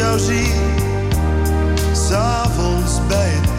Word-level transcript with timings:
Jou 0.00 0.18
zie, 0.18 0.52
s'avonds 1.92 3.06
bij 3.08 3.28
het 3.28 3.49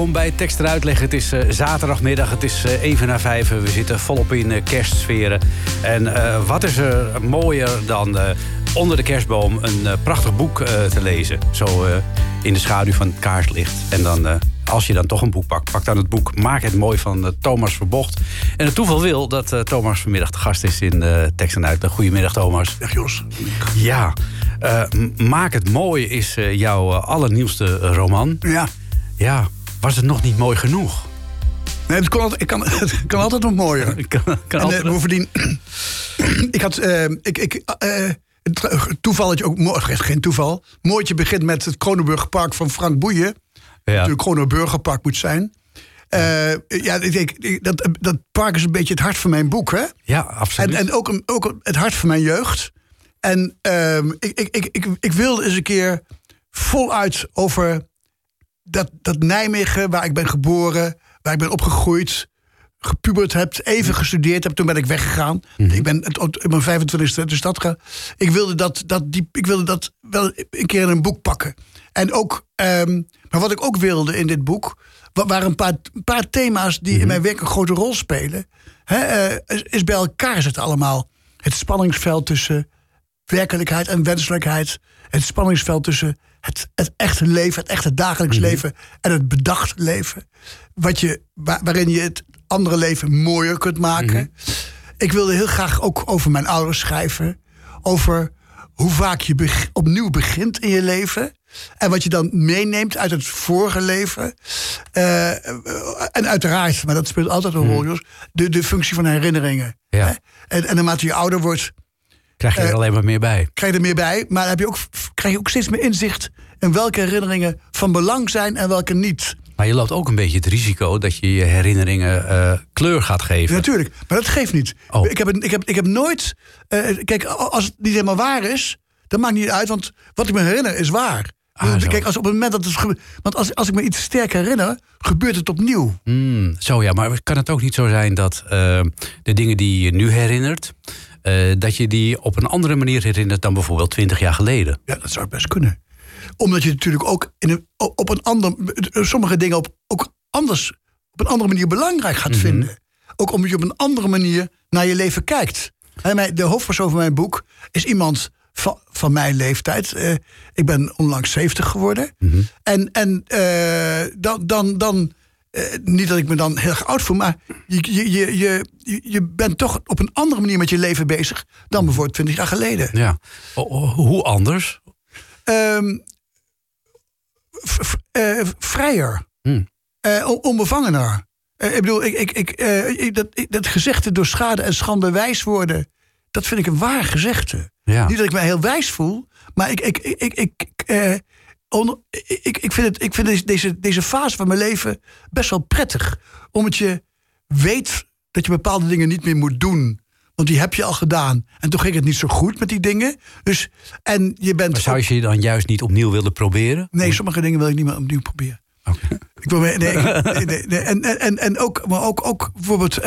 welkom 0.00 0.20
bij 0.20 0.30
Tekst 0.36 0.60
eruit 0.60 0.84
leggen. 0.84 1.04
Het 1.04 1.14
is 1.14 1.32
eh, 1.32 1.40
zaterdagmiddag, 1.48 2.30
het 2.30 2.42
is 2.42 2.64
eh, 2.64 2.82
even 2.82 3.06
na 3.06 3.18
vijf. 3.18 3.48
We 3.48 3.68
zitten 3.68 3.98
volop 3.98 4.32
in 4.32 4.50
uh, 4.50 4.64
kerstsferen. 4.64 5.40
En 5.82 6.12
wat 6.46 6.64
is 6.64 6.76
er 6.76 7.22
mooier 7.22 7.70
dan 7.86 8.18
onder 8.74 8.96
de 8.96 9.02
kerstboom 9.02 9.58
een 9.60 9.86
prachtig 10.02 10.36
boek 10.36 10.58
te 10.90 11.02
lezen. 11.02 11.38
Zo 11.50 11.86
in 12.42 12.52
de 12.52 12.58
schaduw 12.58 12.92
van 12.92 13.06
het 13.06 13.18
kaarslicht. 13.18 13.74
En 13.88 14.02
dan, 14.02 14.40
als 14.64 14.86
je 14.86 14.92
dan 14.92 15.06
toch 15.06 15.22
een 15.22 15.30
boek 15.30 15.46
pakt, 15.46 15.70
pak 15.70 15.84
dan 15.84 15.96
het 15.96 16.08
boek 16.08 16.36
Maak 16.36 16.62
het 16.62 16.74
mooi 16.74 16.98
van 16.98 17.34
Thomas 17.40 17.74
Verbocht. 17.74 18.20
En 18.56 18.66
het 18.66 18.74
toeval 18.74 19.00
wil 19.00 19.28
dat 19.28 19.56
Thomas 19.64 20.00
vanmiddag 20.00 20.30
de 20.30 20.38
gast 20.38 20.64
is 20.64 20.80
in 20.80 21.04
Tekst 21.36 21.56
en 21.56 21.66
Uitleg. 21.66 21.90
Goedemiddag 21.90 22.32
Thomas. 22.32 22.78
Dag 22.78 22.92
Jos. 22.92 23.24
Ja, 23.74 24.12
Maak 25.16 25.52
het 25.52 25.70
mooi 25.70 26.06
is 26.06 26.36
jouw 26.52 26.92
allernieuwste 26.92 27.76
roman. 27.78 28.36
Ja. 28.40 28.68
Ja, 29.16 29.48
was 29.80 29.96
het 29.96 30.04
nog 30.04 30.22
niet 30.22 30.38
mooi 30.38 30.56
genoeg? 30.56 31.06
Nee, 31.88 31.98
het 31.98 32.08
kan, 32.08 32.34
kan, 32.46 32.60
het 32.68 33.06
kan 33.06 33.20
altijd 33.20 33.42
nog 33.42 33.54
mooier. 33.54 33.94
Kan, 34.08 34.22
kan 34.24 34.36
En, 34.48 34.60
altijd- 34.60 34.82
eh, 34.82 34.90
bovendien, 34.90 35.28
ik 36.50 36.60
had, 36.60 36.76
eh, 36.76 37.04
ik, 37.04 37.38
ik, 37.38 37.54
eh, 37.78 38.08
het 38.42 38.96
toeval 39.00 39.28
dat 39.28 39.38
je 39.38 39.44
ook, 39.44 39.82
geen 39.82 40.20
toeval, 40.20 40.64
mooitje 40.82 41.14
begint 41.14 41.42
met 41.42 41.64
het 41.64 41.76
Kronenburg 41.76 42.28
Park 42.28 42.54
van 42.54 42.70
Frank 42.70 42.98
Boeien. 42.98 43.34
ja. 43.52 43.92
Natuurlijk 43.92 44.18
Kronenburger 44.18 44.78
Park 44.78 45.04
moet 45.04 45.16
zijn. 45.16 45.52
Eh, 46.08 46.52
ja, 46.68 46.94
ik 46.94 47.12
denk, 47.12 47.64
dat, 47.64 47.88
dat 48.00 48.18
park 48.32 48.56
is 48.56 48.64
een 48.64 48.72
beetje 48.72 48.94
het 48.94 49.02
hart 49.02 49.16
van 49.18 49.30
mijn 49.30 49.48
boek, 49.48 49.70
hè? 49.70 49.84
Ja, 50.02 50.20
absoluut. 50.20 50.70
En, 50.74 50.76
en 50.76 50.92
ook, 50.92 51.08
een, 51.08 51.22
ook 51.26 51.54
het 51.62 51.76
hart 51.76 51.94
van 51.94 52.08
mijn 52.08 52.20
jeugd. 52.20 52.72
En 53.20 53.58
ehm, 53.60 54.10
ik, 54.18 54.40
ik, 54.40 54.48
ik, 54.56 54.68
ik, 54.72 54.86
ik 55.00 55.12
wilde 55.12 55.44
eens 55.44 55.54
een 55.54 55.62
keer 55.62 56.02
voluit 56.50 57.28
over 57.32 57.88
dat, 58.70 58.90
dat 59.02 59.18
Nijmegen, 59.22 59.90
waar 59.90 60.04
ik 60.04 60.14
ben 60.14 60.28
geboren, 60.28 60.96
waar 61.22 61.32
ik 61.32 61.38
ben 61.38 61.50
opgegroeid, 61.50 62.28
gepubert 62.78 63.32
heb, 63.32 63.60
even 63.62 63.94
gestudeerd 63.94 64.44
heb. 64.44 64.52
Toen 64.52 64.66
ben 64.66 64.76
ik 64.76 64.86
weggegaan. 64.86 65.40
Ik 65.56 65.82
ben 65.82 66.18
op 66.20 66.46
mijn 66.48 66.62
25e 66.80 67.24
de 67.24 67.36
stad 67.36 67.60
gegaan. 67.60 67.76
Ik 68.16 68.30
wilde 68.30 68.54
dat, 68.54 68.82
dat, 68.86 69.12
die, 69.12 69.28
ik 69.32 69.46
wilde 69.46 69.64
dat 69.64 69.92
wel 70.00 70.32
een 70.50 70.66
keer 70.66 70.82
in 70.82 70.88
een 70.88 71.02
boek 71.02 71.22
pakken. 71.22 71.54
En 71.92 72.12
ook, 72.12 72.46
ehm, 72.54 73.02
maar 73.30 73.40
wat 73.40 73.52
ik 73.52 73.62
ook 73.64 73.76
wilde 73.76 74.18
in 74.18 74.26
dit 74.26 74.44
boek, 74.44 74.82
wa- 75.12 75.26
waren 75.26 75.46
een 75.46 75.54
paar, 75.54 75.72
een 75.94 76.04
paar 76.04 76.30
thema's 76.30 76.78
die 76.78 76.98
in 76.98 77.06
mijn 77.06 77.22
werk 77.22 77.40
een 77.40 77.46
grote 77.46 77.72
rol 77.72 77.94
spelen. 77.94 78.46
Hè, 78.84 78.96
eh, 78.98 79.36
is, 79.56 79.62
is 79.62 79.84
bij 79.84 79.94
elkaar 79.94 80.42
zitten 80.42 80.62
allemaal. 80.62 81.08
Het 81.36 81.54
spanningsveld 81.54 82.26
tussen 82.26 82.68
werkelijkheid 83.24 83.88
en 83.88 84.02
wenselijkheid. 84.02 84.78
Het 85.08 85.22
spanningsveld 85.22 85.84
tussen 85.84 86.18
het, 86.40 86.68
het 86.74 86.92
echte 86.96 87.26
leven, 87.26 87.62
het 87.62 87.70
echte 87.70 87.94
dagelijks 87.94 88.36
leven 88.38 88.72
en 89.00 89.12
het 89.12 89.28
bedacht 89.28 89.78
leven. 89.78 90.28
Wat 90.74 91.00
je, 91.00 91.22
wa- 91.34 91.60
waarin 91.64 91.88
je 91.88 92.00
het 92.00 92.22
andere 92.46 92.76
leven 92.76 93.22
mooier 93.22 93.58
kunt 93.58 93.78
maken. 93.78 94.32
Ik 94.96 95.12
wilde 95.12 95.34
heel 95.34 95.46
graag 95.46 95.80
ook 95.80 96.02
over 96.04 96.30
mijn 96.30 96.46
ouders 96.46 96.78
schrijven. 96.78 97.40
Over 97.82 98.32
hoe 98.74 98.90
vaak 98.90 99.20
je 99.20 99.34
beg- 99.34 99.68
opnieuw 99.72 100.10
begint 100.10 100.58
in 100.58 100.68
je 100.68 100.82
leven. 100.82 101.32
En 101.78 101.90
wat 101.90 102.02
je 102.02 102.08
dan 102.08 102.28
meeneemt 102.32 102.96
uit 102.96 103.10
het 103.10 103.24
vorige 103.26 103.80
leven. 103.80 104.34
Eh, 104.92 105.30
en 106.16 106.28
uiteraard, 106.28 106.84
maar 106.86 106.94
dat 106.94 107.08
speelt 107.08 107.28
altijd 107.28 107.54
een 107.54 107.66
rol, 107.66 107.84
Jos, 107.84 108.02
de, 108.32 108.48
de 108.48 108.64
functie 108.64 108.94
van 108.94 109.04
herinneringen. 109.06 109.78
Ja. 109.88 110.06
Hè? 110.06 110.12
En, 110.56 110.64
en 110.66 110.74
naarmate 110.74 111.06
je 111.06 111.12
ouder 111.12 111.40
wordt, 111.40 111.72
Krijg 112.40 112.54
je 112.54 112.60
er 112.60 112.68
eh, 112.68 112.74
alleen 112.74 112.92
maar 112.92 113.04
meer 113.04 113.18
bij. 113.18 113.48
krijg 113.54 113.72
je 113.72 113.78
er 113.78 113.84
meer 113.84 113.94
bij. 113.94 114.24
Maar 114.28 114.48
heb 114.48 114.58
je 114.58 114.66
ook, 114.66 114.76
krijg 115.14 115.34
je 115.34 115.40
ook 115.40 115.48
steeds 115.48 115.68
meer 115.68 115.80
inzicht 115.80 116.30
in 116.58 116.72
welke 116.72 117.00
herinneringen 117.00 117.60
van 117.70 117.92
belang 117.92 118.30
zijn 118.30 118.56
en 118.56 118.68
welke 118.68 118.94
niet. 118.94 119.34
Maar 119.56 119.66
je 119.66 119.74
loopt 119.74 119.92
ook 119.92 120.08
een 120.08 120.14
beetje 120.14 120.36
het 120.36 120.46
risico 120.46 120.98
dat 120.98 121.16
je 121.16 121.34
je 121.34 121.44
herinneringen 121.44 122.28
eh, 122.28 122.52
kleur 122.72 123.02
gaat 123.02 123.22
geven. 123.22 123.54
Natuurlijk, 123.54 123.94
maar 124.08 124.18
dat 124.18 124.28
geeft 124.28 124.52
niet. 124.52 124.74
Oh. 124.90 125.10
Ik, 125.10 125.18
heb, 125.18 125.28
ik, 125.28 125.50
heb, 125.50 125.64
ik 125.64 125.74
heb 125.74 125.86
nooit. 125.86 126.34
eh, 126.68 126.96
kijk, 127.04 127.24
als 127.24 127.64
het 127.64 127.74
niet 127.78 127.92
helemaal 127.92 128.16
waar 128.16 128.42
is, 128.44 128.76
dan 129.06 129.20
maakt 129.20 129.34
niet 129.34 129.50
uit, 129.50 129.68
want 129.68 129.92
wat 130.14 130.28
ik 130.28 130.34
me 130.34 130.40
herinner 130.40 130.76
is 130.76 130.88
waar. 130.88 131.30
Ah, 131.52 131.76
kijk, 131.88 132.04
als 132.04 132.16
op 132.16 132.24
het 132.24 132.32
moment 132.32 132.52
dat 132.52 132.64
het. 132.64 132.98
Want 133.22 133.36
als, 133.36 133.54
als 133.54 133.68
ik 133.68 133.74
me 133.74 133.82
iets 133.82 134.02
sterk 134.02 134.32
herinner, 134.32 134.78
gebeurt 134.98 135.36
het 135.36 135.48
opnieuw. 135.48 135.94
Hmm, 136.04 136.56
zo 136.58 136.82
ja, 136.82 136.92
maar 136.92 137.22
kan 137.22 137.36
het 137.36 137.50
ook 137.50 137.62
niet 137.62 137.74
zo 137.74 137.88
zijn 137.88 138.14
dat 138.14 138.44
de 139.22 139.32
dingen 139.32 139.56
die 139.56 139.82
je 139.82 139.90
nu 139.90 140.10
herinnert, 140.10 140.72
eh, 141.22 141.52
dat 141.58 141.76
je 141.76 141.88
die 141.88 142.22
op 142.22 142.36
een 142.36 142.46
andere 142.46 142.76
manier 142.76 143.02
herinnert 143.02 143.42
dan 143.42 143.54
bijvoorbeeld 143.54 143.90
20 143.90 144.18
jaar 144.18 144.34
geleden? 144.34 144.80
Ja, 144.84 144.94
dat 144.94 145.10
zou 145.10 145.26
best 145.26 145.48
kunnen. 145.48 145.82
Omdat 146.36 146.62
je 146.62 146.70
natuurlijk 146.70 147.04
ook 147.04 147.32
in 147.38 147.50
een, 147.50 147.66
op 147.76 148.08
een 148.08 148.22
ander, 148.22 148.54
sommige 148.90 149.36
dingen 149.36 149.56
op, 149.56 149.68
ook 149.86 150.14
anders, 150.30 150.72
op 151.10 151.20
een 151.20 151.26
andere 151.26 151.48
manier 151.48 151.66
belangrijk 151.66 152.16
gaat 152.16 152.36
vinden. 152.36 152.78
Ook 153.16 153.32
omdat 153.32 153.50
je 153.50 153.56
op 153.56 153.62
een 153.62 153.76
andere 153.76 154.08
manier 154.08 154.48
naar 154.68 154.86
je 154.86 154.94
leven 154.94 155.24
kijkt. 155.24 155.72
De 156.32 156.42
hoofdpersoon 156.42 156.90
van 156.90 156.98
mijn 156.98 157.14
boek 157.14 157.44
is 157.70 157.84
iemand 157.84 158.30
van, 158.52 158.78
van 158.84 159.12
mijn 159.12 159.34
leeftijd. 159.34 159.92
Eh, 159.92 160.14
ik 160.52 160.66
ben 160.66 160.98
onlangs 160.98 161.30
70 161.30 161.68
geworden. 161.68 162.14
En, 162.62 162.90
en 162.92 163.22
eh, 163.26 164.12
dan, 164.18 164.46
dan, 164.46 164.78
dan 164.78 165.12
eh, 165.50 165.62
niet 165.84 166.08
dat 166.08 166.18
ik 166.18 166.28
me 166.28 166.36
dan 166.36 166.58
heel 166.58 166.70
erg 166.70 166.86
oud 166.86 167.02
voel, 167.02 167.16
maar 167.16 167.36
je, 167.66 167.94
je, 167.94 168.38
je, 168.38 168.64
je, 169.02 169.22
bent 169.22 169.58
toch 169.58 169.80
op 169.84 169.98
een 169.98 170.10
andere 170.12 170.40
manier 170.40 170.58
met 170.58 170.70
je 170.70 170.78
leven 170.78 171.06
bezig 171.06 171.44
dan 171.68 171.84
bijvoorbeeld 171.84 172.14
20 172.14 172.36
jaar 172.36 172.46
geleden. 172.46 172.88
Ja. 172.92 173.18
O- 173.54 173.62
o- 173.68 173.86
hoe 173.94 174.22
anders? 174.22 174.80
V- 177.50 177.92
eh, 178.10 178.40
vrijer. 178.58 179.26
Hmm. 179.42 179.68
Eh, 180.00 180.28
on- 180.28 180.42
onbevangener. 180.42 181.28
Ik 181.56 181.80
bedoel, 181.80 182.04
ik, 182.04 182.30
ik, 182.32 182.50
ik, 182.50 183.14
dat, 183.14 183.26
ik- 183.32 183.50
dat 183.50 183.66
gezegde 183.66 184.12
door 184.12 184.26
schade 184.26 184.62
en 184.62 184.74
schande 184.74 185.10
wijs 185.10 185.42
worden... 185.42 185.90
dat 186.30 186.46
vind 186.46 186.60
ik 186.60 186.66
een 186.66 186.78
waar 186.78 187.04
gezegde. 187.04 187.70
Ja. 187.82 188.08
Niet 188.08 188.16
dat 188.16 188.26
ik 188.26 188.32
me 188.32 188.38
heel 188.38 188.60
wijs 188.60 188.90
voel, 188.90 189.28
maar 189.54 189.70
ik, 189.70 189.80
ik, 189.80 189.98
ik, 189.98 190.34
ik, 190.34 190.52
ik, 190.84 191.22
on- 191.70 192.02
ik, 192.42 192.58
ik 192.58 192.72
vind, 192.72 192.86
het, 192.86 193.02
ik 193.02 193.14
vind 193.14 193.46
deze- 193.46 193.78
deze, 193.80 194.02
fase 194.02 194.36
van 194.36 194.48
mijn 194.48 194.58
leven 194.60 195.00
best 195.30 195.50
wel 195.50 195.58
prettig. 195.58 196.18
Omdat 196.50 196.76
je 196.76 197.02
weet 197.46 198.06
dat 198.30 198.44
je 198.46 198.50
bepaalde 198.52 198.86
dingen 198.86 199.08
niet 199.08 199.24
meer 199.24 199.36
moet 199.36 199.60
doen. 199.60 200.00
Want 200.34 200.48
die 200.48 200.60
heb 200.60 200.74
je 200.74 200.84
al 200.84 200.92
gedaan. 200.92 201.46
En 201.58 201.70
toen 201.70 201.80
ging 201.80 201.94
het 201.94 202.04
niet 202.04 202.16
zo 202.16 202.28
goed 202.28 202.58
met 202.58 202.68
die 202.68 202.80
dingen. 202.80 203.16
Dus, 203.42 203.68
en 204.02 204.36
je 204.40 204.54
bent 204.54 204.72
Maar 204.72 204.80
zou 204.80 205.02
je 205.06 205.14
je 205.14 205.20
dan 205.20 205.40
juist 205.40 205.66
niet 205.66 205.82
opnieuw 205.82 206.10
willen 206.10 206.32
proberen? 206.32 206.88
Nee, 206.90 207.12
sommige 207.12 207.40
dingen 207.40 207.58
wil 207.58 207.68
ik 207.68 207.74
niet 207.74 207.84
meer 207.84 207.96
opnieuw 207.96 208.20
proberen. 208.20 208.60
Ik 209.40 209.50
wil, 209.50 209.60
nee, 209.60 209.76
nee, 209.78 210.44
nee. 210.66 210.78
En, 210.78 211.02
en, 211.20 211.38
en, 211.38 211.58
ook, 211.58 211.86
maar 211.88 212.02
ook, 212.02 212.26
ook 212.26 212.50
bijvoorbeeld. 212.54 212.98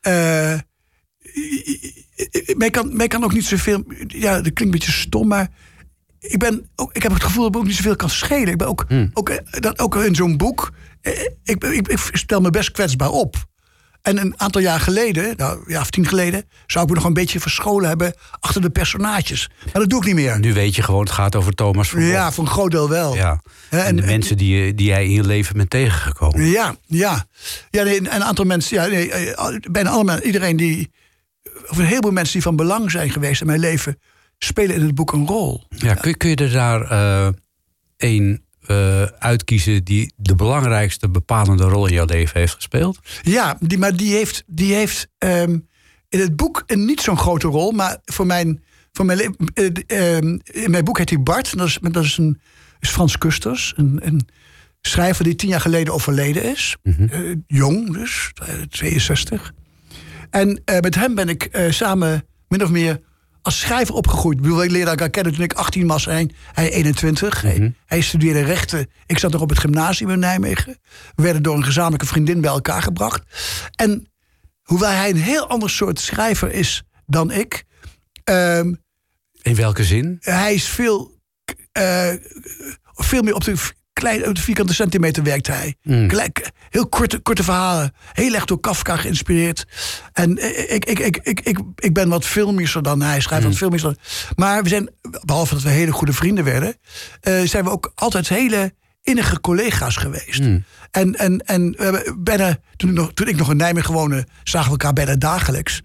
eh, 0.00 0.58
mij, 2.56 2.70
kan, 2.70 2.96
mij 2.96 3.08
kan 3.08 3.24
ook 3.24 3.32
niet 3.32 3.44
zoveel. 3.44 3.84
Ja, 4.06 4.32
dat 4.34 4.42
klinkt 4.42 4.60
een 4.60 4.70
beetje 4.70 4.92
stom, 4.92 5.28
maar. 5.28 5.48
Ik, 6.20 6.38
ben 6.38 6.70
ook, 6.76 6.90
ik 6.96 7.02
heb 7.02 7.12
het 7.12 7.22
gevoel 7.24 7.42
dat 7.44 7.52
ik 7.54 7.60
ook 7.60 7.66
niet 7.66 7.76
zoveel 7.76 7.96
kan 7.96 8.10
schelen. 8.10 8.48
Ik 8.48 8.56
ben 8.58 8.68
ook, 8.68 8.86
ook, 9.12 9.28
eh, 9.28 9.36
dat, 9.60 9.78
ook 9.78 9.96
in 9.96 10.14
zo'n 10.14 10.36
boek. 10.36 10.70
eh, 11.00 11.12
Ik, 11.44 11.64
ik, 11.64 11.88
ik 11.88 11.98
stel 12.12 12.40
me 12.40 12.50
best 12.50 12.70
kwetsbaar 12.70 13.10
op. 13.10 13.36
En 14.02 14.18
een 14.20 14.34
aantal 14.36 14.60
jaar 14.60 14.80
geleden, 14.80 15.34
nou 15.36 15.64
ja, 15.66 15.80
of 15.80 15.90
tien 15.90 16.06
geleden, 16.06 16.44
zou 16.66 16.84
ik 16.84 16.90
me 16.90 16.96
nog 16.96 17.04
een 17.04 17.12
beetje 17.12 17.40
verscholen 17.40 17.88
hebben 17.88 18.14
achter 18.40 18.60
de 18.62 18.70
personages. 18.70 19.50
Maar 19.64 19.72
dat 19.82 19.90
doe 19.90 19.98
ik 20.00 20.06
niet 20.06 20.14
meer. 20.14 20.38
Nu 20.38 20.52
weet 20.52 20.74
je 20.74 20.82
gewoon, 20.82 21.00
het 21.00 21.10
gaat 21.10 21.36
over 21.36 21.52
Thomas 21.54 21.88
van 21.90 22.00
Gogh. 22.00 22.12
Ja, 22.12 22.32
voor 22.32 22.44
een 22.44 22.50
groot 22.50 22.70
deel 22.70 22.88
wel. 22.88 23.14
Ja. 23.14 23.40
Hè, 23.68 23.78
En 23.80 23.96
de 23.96 24.02
mensen 24.02 24.36
die, 24.36 24.74
die 24.74 24.86
jij 24.86 25.04
in 25.04 25.10
je 25.10 25.24
leven 25.24 25.56
bent 25.56 25.70
tegengekomen. 25.70 26.44
Ja, 26.44 26.76
ja. 26.86 27.26
ja 27.70 27.82
nee, 27.82 27.96
en 27.98 28.14
een 28.14 28.24
aantal 28.24 28.44
mensen, 28.44 28.76
ja, 28.76 28.86
nee, 28.86 29.12
eh, 29.12 29.56
bijna 29.70 29.90
allemaal, 29.90 30.18
iedereen 30.20 30.56
die, 30.56 30.90
of 31.68 31.78
een 31.78 31.84
heleboel 31.84 32.10
mensen 32.12 32.32
die 32.32 32.42
van 32.42 32.56
belang 32.56 32.90
zijn 32.90 33.10
geweest 33.10 33.40
in 33.40 33.46
mijn 33.46 33.60
leven, 33.60 33.98
spelen 34.38 34.76
in 34.76 34.82
het 34.82 34.94
boek 34.94 35.12
een 35.12 35.26
rol. 35.26 35.64
Ja, 35.68 35.94
kun, 35.94 36.16
kun 36.16 36.28
je 36.30 36.36
er 36.36 36.52
daar 36.52 36.82
eh, 36.90 37.28
één 37.96 38.42
eh, 38.68 39.02
uitkiezen 39.02 39.84
die 39.84 40.12
de 40.16 40.34
belangrijkste 40.34 41.08
bepalende 41.08 41.64
rol 41.64 41.86
in 41.86 41.94
jouw 41.94 42.04
leven 42.04 42.40
heeft 42.40 42.54
gespeeld? 42.54 42.98
Ja, 43.22 43.56
die, 43.60 43.78
maar 43.78 43.96
die 43.96 44.14
heeft, 44.14 44.42
die 44.46 44.74
heeft 44.74 45.08
ehm, 45.18 45.58
in 46.08 46.20
het 46.20 46.36
boek 46.36 46.62
een 46.66 46.84
niet 46.84 47.00
zo'n 47.00 47.18
grote 47.18 47.46
rol, 47.48 47.72
maar 47.72 47.98
voor 48.04 48.26
mijn, 48.26 48.64
voor 48.92 49.04
mijn 49.04 49.36
eh, 49.54 49.66
ehm, 49.86 50.38
in 50.44 50.70
mijn 50.70 50.84
boek 50.84 50.98
heet 50.98 51.10
hij 51.10 51.22
Bart, 51.22 51.56
dat 51.58 51.66
is, 51.66 51.78
dat 51.80 52.04
is, 52.04 52.16
een, 52.18 52.40
is 52.80 52.90
Frans 52.90 53.18
Kusters, 53.18 53.72
een, 53.76 54.00
een 54.02 54.28
schrijver 54.80 55.24
die 55.24 55.34
tien 55.34 55.48
jaar 55.48 55.60
geleden 55.60 55.94
overleden 55.94 56.42
is. 56.42 56.76
Eh, 56.82 57.20
jong 57.46 57.92
dus, 57.92 58.32
eh, 58.46 58.54
62. 58.68 59.52
En 60.30 60.62
met 60.80 60.94
hem 60.94 61.14
ben 61.14 61.28
ik 61.28 61.66
samen 61.70 62.26
min 62.48 62.62
of 62.62 62.70
meer 62.70 63.00
als 63.48 63.60
schrijver 63.60 63.94
opgegroeid. 63.94 64.36
Ik 64.36 64.42
bedoel, 64.42 64.62
ik 64.62 64.70
leerde 64.70 64.90
elkaar 64.90 65.10
kennen 65.10 65.32
toen 65.34 65.42
ik 65.42 65.52
18 65.52 65.86
was 65.86 66.06
en 66.06 66.30
hij 66.52 66.70
21. 66.70 67.42
hij, 67.42 67.74
hij 67.86 68.00
studeerde 68.00 68.40
rechten. 68.42 68.86
Ik 69.06 69.18
zat 69.18 69.32
nog 69.32 69.40
op 69.40 69.48
het 69.48 69.58
gymnasium 69.58 70.10
in 70.10 70.18
Nijmegen. 70.18 70.78
We 71.14 71.22
werden 71.22 71.42
door 71.42 71.56
een 71.56 71.64
gezamenlijke 71.64 72.06
vriendin 72.06 72.40
bij 72.40 72.50
elkaar 72.50 72.82
gebracht. 72.82 73.22
En 73.76 74.12
hoewel 74.62 74.90
hij 74.90 75.10
een 75.10 75.16
heel 75.16 75.48
ander 75.48 75.70
soort 75.70 76.00
schrijver 76.00 76.52
is 76.52 76.82
dan 77.06 77.30
ik... 77.30 77.64
ehm, 78.24 78.74
In 79.42 79.54
welke 79.54 79.84
zin? 79.84 80.16
hij 80.20 80.54
is 80.54 80.68
veel, 80.68 81.20
eh, 81.72 82.12
veel 82.94 83.22
meer 83.22 83.34
op 83.34 83.44
de, 83.44 83.54
klein, 83.98 84.28
op 84.28 84.34
de 84.34 84.40
vierkante 84.40 84.74
centimeter 84.74 85.22
werkt 85.22 85.46
hij. 85.46 85.76
Gelijk, 85.82 86.50
heel 86.70 86.88
korte, 86.88 87.18
korte 87.18 87.44
verhalen. 87.44 87.92
Heel 88.12 88.34
erg 88.34 88.44
door 88.44 88.60
Kafka 88.60 88.96
geïnspireerd. 88.96 89.66
En 90.12 90.38
eh, 90.38 90.74
ik, 90.74 90.84
ik, 90.84 90.98
ik, 90.98 91.16
ik, 91.22 91.40
ik, 91.40 91.58
ik 91.76 91.92
ben 91.94 92.08
wat 92.08 92.24
filmischer 92.24 92.82
dan 92.82 93.02
hij. 93.02 93.20
Schrijft 93.20 93.44
wat 93.44 93.56
filmischer. 93.56 93.96
Maar 94.36 94.62
we 94.62 94.68
zijn, 94.68 94.90
behalve 95.24 95.54
dat 95.54 95.62
we 95.62 95.68
hele 95.68 95.92
goede 95.92 96.12
vrienden 96.12 96.44
werden... 96.44 96.76
eh, 97.20 97.40
zijn 97.44 97.64
we 97.64 97.70
ook 97.70 97.92
altijd 97.94 98.28
hele 98.28 98.74
innige 99.02 99.40
collega's 99.40 99.96
geweest. 99.96 100.40
En, 100.90 101.14
en, 101.14 101.38
en 101.38 101.74
we 101.76 101.84
hebben 101.84 102.22
bijna, 102.22 102.56
toen, 102.76 102.90
ik 102.90 102.96
nog, 102.96 103.12
toen 103.14 103.28
ik 103.28 103.36
nog 103.36 103.50
in 103.50 103.56
Nijmegen 103.56 103.94
woonde... 103.94 104.26
zagen 104.44 104.66
we 104.66 104.72
elkaar 104.72 104.92
bijna 104.92 105.16
dagelijks. 105.16 105.82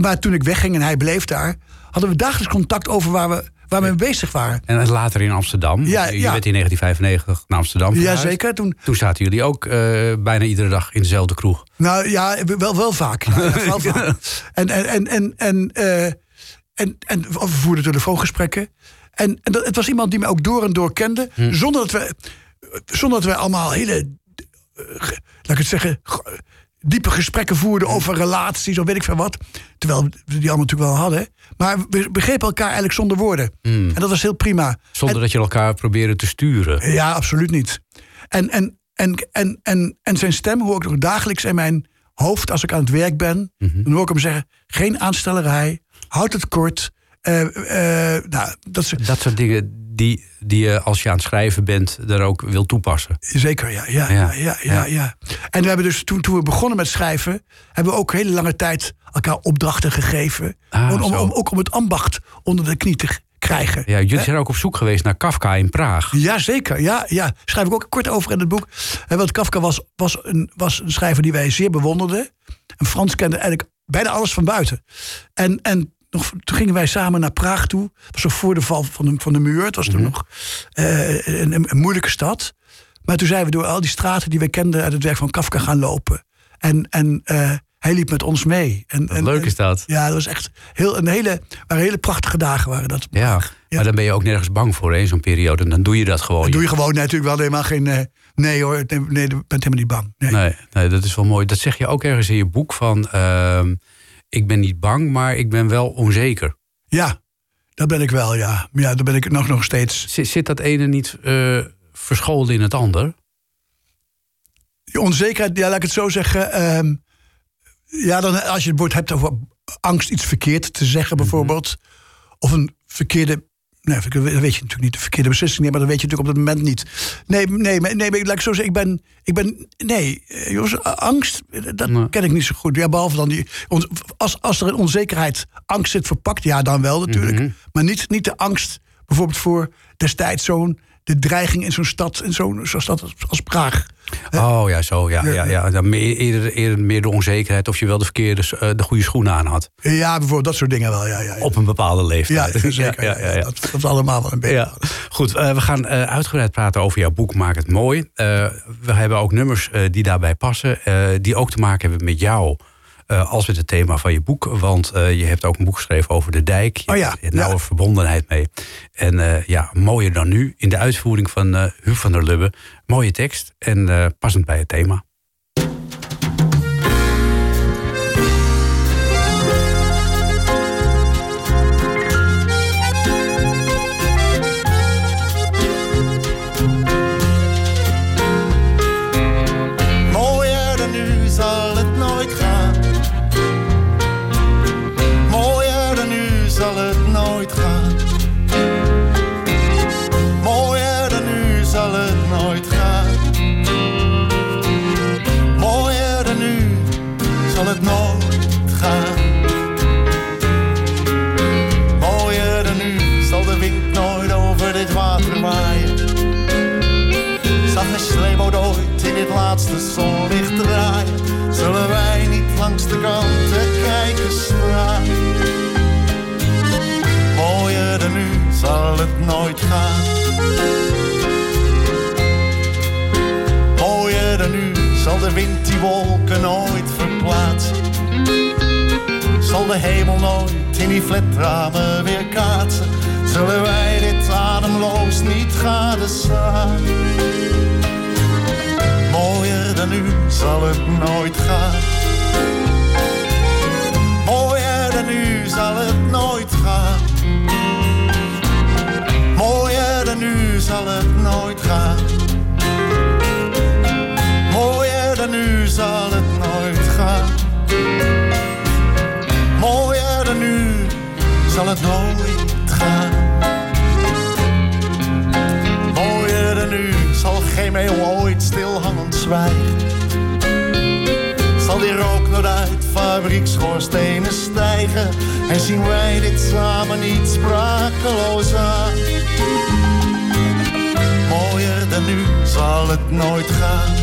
Maar 0.00 0.18
toen 0.18 0.34
ik 0.34 0.42
wegging 0.42 0.74
en 0.74 0.82
hij 0.82 0.96
bleef 0.96 1.24
daar... 1.24 1.56
hadden 1.90 2.10
we 2.10 2.16
dagelijks 2.16 2.54
contact 2.54 2.88
over 2.88 3.10
waar 3.10 3.28
we, 3.28 3.44
waar 3.68 3.80
we 3.80 3.86
mee 3.86 3.94
bezig 3.96 4.32
waren. 4.32 4.62
En 4.64 4.88
later 4.88 5.20
in 5.20 5.30
Amsterdam. 5.30 5.84
Ja, 5.84 6.06
je 6.06 6.18
ja. 6.18 6.32
werd 6.32 6.46
in 6.46 6.52
1995 6.52 7.44
naar 7.48 7.58
Amsterdam 7.58 7.94
verhuisd. 7.94 8.22
Jazeker. 8.22 8.54
Toen, 8.54 8.76
Toen 8.84 8.96
zaten 8.96 9.24
jullie 9.24 9.42
ook 9.42 9.64
eh, 9.66 9.72
bijna 10.18 10.44
iedere 10.44 10.68
dag 10.68 10.92
in 10.92 11.02
dezelfde 11.02 11.34
kroeg. 11.34 11.64
nou 11.76 12.08
ja, 12.10 12.44
wel, 12.44 12.76
wel 12.76 12.92
vaak. 12.92 13.22
Ja, 13.22 13.42
ja, 13.44 13.64
wel 13.64 13.80
vaak. 13.92 14.16
En, 14.52 14.68
en, 14.68 14.86
en, 14.86 15.06
en, 15.08 15.32
en, 15.36 15.70
eh, 15.72 16.04
en, 16.74 16.96
en 17.06 17.22
we 17.32 17.46
voerden 17.48 17.84
telefoongesprekken. 17.84 18.68
En, 19.10 19.38
en 19.42 19.52
dat, 19.52 19.66
het 19.66 19.76
was 19.76 19.88
iemand 19.88 20.10
die 20.10 20.18
mij 20.20 20.28
ook 20.28 20.42
door 20.42 20.64
en 20.64 20.72
door 20.72 20.92
kende. 20.92 21.28
Zonder, 21.50 21.80
dat 21.80 21.90
we, 21.90 22.14
zonder 22.84 23.20
dat 23.20 23.30
we 23.30 23.36
allemaal 23.36 23.70
hele 23.70 24.08
ge- 24.76 25.18
laat 25.42 25.50
ik 25.50 25.58
het 25.58 25.66
zeggen, 25.66 26.00
ge- 26.02 26.40
diepe 26.86 27.10
gesprekken 27.10 27.56
voerden 27.56 27.88
over 27.88 28.14
relaties 28.14 28.78
of 28.78 28.86
weet 28.86 28.96
ik 28.96 29.02
veel 29.04 29.16
wat. 29.16 29.36
Terwijl 29.78 30.02
we 30.02 30.10
die 30.24 30.38
allemaal 30.38 30.56
natuurlijk 30.56 30.90
wel 30.90 30.98
hadden. 30.98 31.28
Maar 31.56 31.78
we 31.90 32.08
begrepen 32.10 32.46
elkaar 32.46 32.64
eigenlijk 32.64 32.94
zonder 32.94 33.16
woorden. 33.16 33.50
En 33.62 33.94
dat 33.94 34.08
was 34.08 34.22
heel 34.22 34.34
prima. 34.34 34.78
Zonder 34.92 35.20
dat 35.20 35.32
je 35.32 35.38
elkaar 35.38 35.74
probeerde 35.74 36.16
te 36.16 36.26
sturen. 36.26 36.92
Ja, 36.92 37.12
absoluut 37.12 37.50
niet. 37.50 37.80
En, 38.28 38.50
en, 38.50 38.78
en, 38.94 39.28
en, 39.32 39.60
en, 39.62 39.98
en 40.02 40.16
zijn 40.16 40.32
stem 40.32 40.60
hoor 40.62 40.76
ik 40.76 40.90
nog 40.90 40.98
dagelijks 40.98 41.44
in 41.44 41.54
mijn 41.54 41.86
hoofd 42.14 42.50
als 42.50 42.62
ik 42.62 42.72
aan 42.72 42.80
het 42.80 42.90
werk 42.90 43.16
ben. 43.16 43.52
Dan 43.58 43.92
hoor 43.92 44.02
ik 44.02 44.08
hem 44.08 44.18
zeggen: 44.18 44.48
geen 44.66 45.00
aanstellerij, 45.00 45.80
houd 46.08 46.32
het 46.32 46.48
kort. 46.48 46.90
Eh, 47.26 48.16
eh, 48.16 48.24
nou, 48.24 48.54
dat 48.70 48.84
is, 48.84 48.90
Dat 48.90 49.20
soort 49.20 49.36
dingen 49.36 49.86
die, 49.94 50.24
die 50.40 50.64
je 50.64 50.80
als 50.80 51.02
je 51.02 51.08
aan 51.08 51.14
het 51.14 51.24
schrijven 51.24 51.64
bent... 51.64 51.98
er 52.08 52.20
ook 52.20 52.42
wil 52.42 52.66
toepassen. 52.66 53.16
Zeker, 53.20 53.70
ja. 53.70 53.84
Ja, 53.88 54.32
Ja, 54.32 54.56
ja, 54.62 54.84
ja. 54.84 55.14
En 55.50 55.62
we 55.62 55.68
hebben 55.68 55.86
dus 55.86 56.04
toen, 56.04 56.20
toen 56.20 56.34
we 56.36 56.42
begonnen 56.42 56.76
met 56.76 56.88
schrijven, 56.88 57.42
hebben 57.72 57.92
we 57.92 57.98
ook 57.98 58.12
hele 58.12 58.30
lange 58.30 58.56
tijd 58.56 58.94
elkaar 59.12 59.36
opdrachten 59.36 59.92
gegeven. 59.92 60.56
Ah, 60.70 60.92
om, 60.92 61.02
om, 61.02 61.30
ook 61.32 61.50
om 61.50 61.58
het 61.58 61.70
ambacht 61.70 62.18
onder 62.42 62.64
de 62.64 62.76
knie 62.76 62.96
te 62.96 63.08
krijgen. 63.38 63.82
Ja, 63.86 64.00
jullie 64.00 64.24
zijn 64.24 64.36
ook 64.36 64.48
op 64.48 64.56
zoek 64.56 64.76
geweest 64.76 65.04
naar 65.04 65.16
Kafka 65.16 65.54
in 65.54 65.70
Praag. 65.70 66.12
Jazeker, 66.16 66.80
ja, 66.80 67.04
ja. 67.08 67.34
Schrijf 67.44 67.66
ik 67.66 67.74
ook 67.74 67.86
kort 67.88 68.08
over 68.08 68.32
in 68.32 68.38
het 68.38 68.48
boek. 68.48 68.68
Want 69.08 69.32
Kafka 69.32 69.60
was, 69.60 69.80
was, 69.96 70.18
een, 70.22 70.50
was 70.54 70.80
een 70.80 70.92
schrijver 70.92 71.22
die 71.22 71.32
wij 71.32 71.50
zeer 71.50 71.70
bewonderden. 71.70 72.28
En 72.76 72.86
Frans 72.86 73.14
kende 73.14 73.36
eigenlijk 73.36 73.70
bijna 73.86 74.10
alles 74.10 74.32
van 74.32 74.44
buiten. 74.44 74.84
En, 75.34 75.60
en 75.62 75.95
nog, 76.16 76.32
toen 76.44 76.56
gingen 76.56 76.74
wij 76.74 76.86
samen 76.86 77.20
naar 77.20 77.32
Praag 77.32 77.66
toe. 77.66 77.90
Dat 78.04 78.12
was 78.14 78.22
nog 78.22 78.32
voor 78.32 78.54
de 78.54 78.60
val 78.60 78.82
van 78.82 79.04
de, 79.04 79.14
van 79.18 79.32
de 79.32 79.38
muur. 79.38 79.64
Het 79.64 79.76
was 79.76 79.88
toen 79.88 80.02
nog 80.02 80.26
eh, 80.72 81.26
een, 81.26 81.52
een, 81.52 81.64
een 81.70 81.78
moeilijke 81.78 82.10
stad. 82.10 82.54
Maar 83.04 83.16
toen 83.16 83.26
zijn 83.28 83.44
we 83.44 83.50
door 83.50 83.64
al 83.64 83.80
die 83.80 83.90
straten 83.90 84.30
die 84.30 84.38
we 84.38 84.48
kenden... 84.48 84.82
uit 84.82 84.92
het 84.92 85.02
werk 85.02 85.16
van 85.16 85.30
Kafka 85.30 85.58
gaan 85.58 85.78
lopen. 85.78 86.24
En, 86.58 86.86
en 86.90 87.20
eh, 87.24 87.50
hij 87.78 87.94
liep 87.94 88.10
met 88.10 88.22
ons 88.22 88.44
mee. 88.44 88.84
En, 88.86 89.08
en, 89.08 89.24
leuk 89.24 89.40
en- 89.40 89.46
is 89.46 89.54
dat. 89.54 89.82
Ja, 89.86 90.04
dat 90.04 90.14
was 90.14 90.26
echt 90.26 90.50
heel, 90.72 90.96
een 90.98 91.06
hele, 91.08 91.40
waren 91.66 91.84
hele 91.84 91.98
prachtige 91.98 92.38
dagen. 92.38 92.70
Waren 92.70 92.88
dat. 92.88 93.06
Ja, 93.10 93.20
Ja. 93.20 93.76
maar 93.76 93.84
dan 93.84 93.94
ben 93.94 94.04
je 94.04 94.12
ook 94.12 94.22
nergens 94.22 94.52
bang 94.52 94.76
voor 94.76 94.96
in 94.96 95.06
zo'n 95.06 95.20
periode. 95.20 95.68
Dan 95.68 95.82
doe 95.82 95.98
je 95.98 96.04
dat 96.04 96.20
gewoon. 96.20 96.42
Dat 96.42 96.52
doe 96.52 96.62
je 96.62 96.68
gewoon 96.68 96.94
natuurlijk 96.94 97.24
wel 97.24 97.38
helemaal 97.38 97.62
geen... 97.62 97.86
eh, 97.86 97.98
nee 98.34 98.62
hoor, 98.62 98.82
nee, 98.86 99.00
nee, 99.08 99.22
je 99.28 99.42
bent 99.46 99.64
helemaal 99.64 99.78
niet 99.78 99.86
bang. 99.86 100.14
Nee. 100.18 100.30
Nee, 100.32 100.56
nee, 100.72 100.88
dat 100.88 101.04
is 101.04 101.14
wel 101.14 101.24
mooi. 101.24 101.46
Dat 101.46 101.58
zeg 101.58 101.78
je 101.78 101.86
ook 101.86 102.04
ergens 102.04 102.28
in 102.28 102.36
je 102.36 102.46
boek 102.46 102.72
van... 102.72 103.08
ik 104.36 104.46
ben 104.46 104.60
niet 104.60 104.80
bang, 104.80 105.10
maar 105.10 105.36
ik 105.36 105.50
ben 105.50 105.68
wel 105.68 105.88
onzeker. 105.88 106.56
Ja, 106.86 107.20
dat 107.74 107.88
ben 107.88 108.00
ik 108.00 108.10
wel, 108.10 108.34
ja. 108.34 108.68
Ja, 108.72 108.94
dat 108.94 109.04
ben 109.04 109.14
ik 109.14 109.30
nog, 109.30 109.48
nog 109.48 109.64
steeds. 109.64 110.06
Zit, 110.08 110.28
zit 110.28 110.46
dat 110.46 110.60
ene 110.60 110.86
niet 110.86 111.16
eh, 111.22 111.64
verscholen 111.92 112.54
in 112.54 112.60
het 112.60 112.74
ander? 112.74 113.14
Die 114.84 115.00
onzekerheid, 115.00 115.56
ja, 115.58 115.66
laat 115.66 115.76
ik 115.76 115.82
het 115.82 115.92
zo 115.92 116.08
zeggen. 116.08 116.52
ehm, 116.52 116.94
ja, 117.84 118.20
dan, 118.20 118.42
als 118.42 118.64
je 118.64 118.70
het 118.70 118.78
woord 118.78 118.92
hebt 118.92 119.12
over 119.12 119.38
angst 119.80 120.10
iets 120.10 120.24
verkeerd 120.24 120.72
te 120.72 120.84
zeggen 120.84 121.16
bijvoorbeeld. 121.16 121.76
Of 122.38 122.52
een 122.52 122.76
verkeerde... 122.86 123.45
Nee, 123.86 123.98
dat 124.08 124.12
weet 124.22 124.32
je 124.32 124.40
natuurlijk 124.40 124.80
niet, 124.80 124.92
de 124.92 124.98
verkeerde 124.98 125.28
beslissing 125.28 125.60
nemen, 125.64 125.78
maar 125.80 125.88
dat 125.88 125.98
weet 125.98 126.00
je 126.00 126.06
natuurlijk 126.16 126.38
op 126.38 126.44
dat 126.44 126.54
moment 126.54 126.76
niet. 126.76 126.90
Nee, 127.26 127.46
nee, 127.46 127.80
nee, 127.80 128.10
maar 128.10 128.20
laat 128.20 128.34
ik 128.34 128.40
zo 128.40 128.52
zeggen, 128.52 128.64
ik 128.66 128.72
ben, 128.72 129.00
ik 129.22 129.34
ben 129.34 129.68
nee, 129.86 130.22
eh, 130.28 130.50
jongens, 130.50 130.82
angst, 130.82 131.42
eh, 131.50 131.62
dat 131.74 131.88
Nee. 131.90 132.08
ken 132.08 132.24
ik 132.24 132.32
niet 132.32 132.44
zo 132.44 132.54
goed. 132.58 132.76
Ja, 132.76 132.88
behalve 132.88 133.16
dan 133.16 133.28
die, 133.28 133.46
als, 134.16 134.40
als 134.40 134.60
er 134.60 134.68
in 134.68 134.74
onzekerheid 134.74 135.46
angst 135.66 135.90
zit 135.92 136.06
verpakt, 136.06 136.42
ja, 136.42 136.62
dan 136.62 136.82
wel 136.82 137.00
natuurlijk. 137.00 137.52
Maar 137.72 137.84
niet, 137.84 138.10
niet 138.10 138.24
de 138.24 138.36
angst, 138.36 138.80
bijvoorbeeld 139.06 139.38
voor 139.38 139.72
destijds 139.96 140.44
zo'n, 140.44 140.78
de 141.06 141.18
dreiging 141.18 141.64
in 141.64 141.72
zo'n 141.72 141.84
stad, 141.84 142.22
in 142.24 142.32
zo'n 142.32 142.60
zo'n 142.66 142.80
stad 142.80 143.02
als, 143.28 143.40
Praag. 143.40 143.86
Oh 144.34 144.64
ja, 144.68 144.82
zo. 144.82 145.10
Ja, 145.10 145.26
ja, 145.26 145.44
ja. 145.44 145.70
Dan 145.70 145.88
meer, 145.88 146.16
eerder, 146.16 146.52
eerder 146.52 146.78
meer 146.78 147.02
de 147.02 147.08
onzekerheid 147.08 147.68
of 147.68 147.78
je 147.78 147.86
wel 147.86 147.98
de, 147.98 148.04
verkeerde, 148.04 148.42
eh, 148.60 148.70
de 148.76 148.82
goede 148.82 149.02
schoenen 149.02 149.32
aan 149.32 149.46
had. 149.46 149.70
Ja, 149.82 150.12
bijvoorbeeld 150.12 150.44
dat 150.44 150.54
soort 150.54 150.70
dingen 150.70 150.90
wel, 150.90 151.06
ja. 151.06 151.20
ja, 151.20 151.36
ja. 151.36 151.42
Op 151.42 151.56
een 151.56 151.64
bepaalde 151.64 152.02
ja, 152.02 152.08
leeftijd. 152.14 152.74
zeker. 152.74 153.04
Ja, 153.04 153.18
ja, 153.18 153.34
ja. 153.34 153.42
Dat, 153.42 153.58
dat 153.60 153.74
is 153.74 153.84
allemaal 153.84 154.22
wel 154.22 154.32
een 154.32 154.40
beetje. 154.40 154.56
Ja, 154.56 154.72
goed. 155.08 155.34
eh, 155.34 155.54
we 155.54 155.60
gaan 155.60 155.86
eh, 155.86 156.02
uitgebreid 156.02 156.50
praten 156.50 156.82
over 156.82 156.98
jouw 157.00 157.10
boek 157.10 157.34
Maak 157.34 157.56
het 157.56 157.70
Mooi. 157.70 158.10
We 158.14 158.92
hebben 158.92 159.18
ook 159.18 159.32
nummers 159.32 159.70
die 159.90 160.02
daarbij 160.02 160.34
passen. 160.34 160.78
die 161.20 161.36
ook 161.36 161.50
te 161.50 161.58
maken 161.58 161.88
hebben 161.88 162.06
met 162.06 162.20
jou. 162.20 162.56
Eh, 163.06 163.30
als 163.30 163.46
met 163.46 163.56
het 163.56 163.66
thema 163.66 163.96
van 163.96 164.12
je 164.12 164.20
boek. 164.20 164.44
Want 164.44 164.90
eh, 164.90 165.18
je 165.18 165.24
hebt 165.24 165.44
ook 165.44 165.58
een 165.58 165.64
boek 165.64 165.76
geschreven 165.76 166.10
over 166.10 166.32
de 166.32 166.42
dijk. 166.42 166.76
Je 166.76 166.90
Oh 166.90 166.96
ja, 166.96 167.16
hebt 167.20 167.34
nauwe 167.34 167.54
ja. 167.54 167.60
verbondenheid 167.60 168.28
mee. 168.28 168.48
En 168.92 169.18
eh, 169.18 169.44
ja, 169.44 169.70
mooier 169.72 170.12
dan 170.12 170.28
nu. 170.28 170.54
In 170.56 170.68
de 170.68 170.76
uitvoering 170.76 171.30
van 171.30 171.54
Huub 171.82 171.96
van 171.96 172.12
der 172.12 172.22
Lubbe. 172.22 172.52
Mooie 172.86 173.10
tekst 173.10 173.54
en 173.58 174.14
passend 174.18 174.44
bij 174.44 174.58
het 174.58 174.68
thema. 174.68 175.05
Nooit 229.26 229.60
gaan. 229.60 230.02
Mooier 233.78 234.38
dan 234.38 234.50
nu 234.50 234.72
zal 234.96 235.18
de 235.18 235.32
wind 235.32 235.66
die 235.66 235.78
wolken 235.78 236.40
nooit 236.40 236.90
verplaatsen. 236.96 237.76
Zal 239.40 239.66
de 239.66 239.76
hemel 239.76 240.18
nooit 240.18 240.78
in 240.78 240.88
die 240.88 241.02
flatramen 241.02 242.04
weer 242.04 242.24
kaatsen? 242.26 242.86
Zullen 243.26 243.62
wij 243.62 243.98
dit 243.98 244.30
ademloos 244.30 245.20
niet 245.20 245.52
gadeslaan? 245.52 246.80
Mooier 249.12 249.74
dan 249.74 249.88
nu 249.88 250.02
zal 250.28 250.62
het 250.62 250.86
nooit 250.98 251.36
gaan. 251.36 251.80
Mooier 254.24 254.90
dan 254.90 255.06
nu 255.06 255.48
zal 255.48 255.76
het 255.76 256.10
nooit 256.10 256.52
gaan. 256.64 256.85
Zal 260.66 260.86
het 260.86 261.22
nooit 261.22 261.60
gaan. 261.60 261.96
Mooier 264.52 265.16
dan 265.16 265.30
nu 265.30 265.66
zal 265.66 266.10
het 266.10 266.38
nooit 266.38 266.88
gaan. 266.96 267.28
Mooier 269.60 270.24
dan 270.24 270.38
nu 270.38 270.86
zal 271.48 271.66
het 271.66 271.80
nooit 271.80 272.52
gaan. 272.66 273.10
Mooier 275.94 276.54
dan 276.54 276.68
nu 276.68 276.90
zal 277.14 277.42
geen 277.54 277.72
meeuw 277.72 278.04
ooit 278.04 278.42
stilhangend 278.42 279.14
zwijgen. 279.14 279.76
Zal 281.66 281.78
die 281.78 281.96
rook 281.96 282.28
nooit 282.28 282.46
uit 282.46 282.84
fabriekschoorstenen 282.92 284.32
stijgen. 284.32 285.08
En 285.48 285.60
zien 285.60 285.86
wij 285.86 286.20
dit 286.20 286.40
samen 286.40 287.00
niet 287.00 287.28
sprakeloos 287.28 288.54
aan. 288.54 288.92
Nu 292.04 292.24
zal 292.44 292.88
het 292.88 293.10
nooit 293.10 293.50
gaan. 293.50 293.94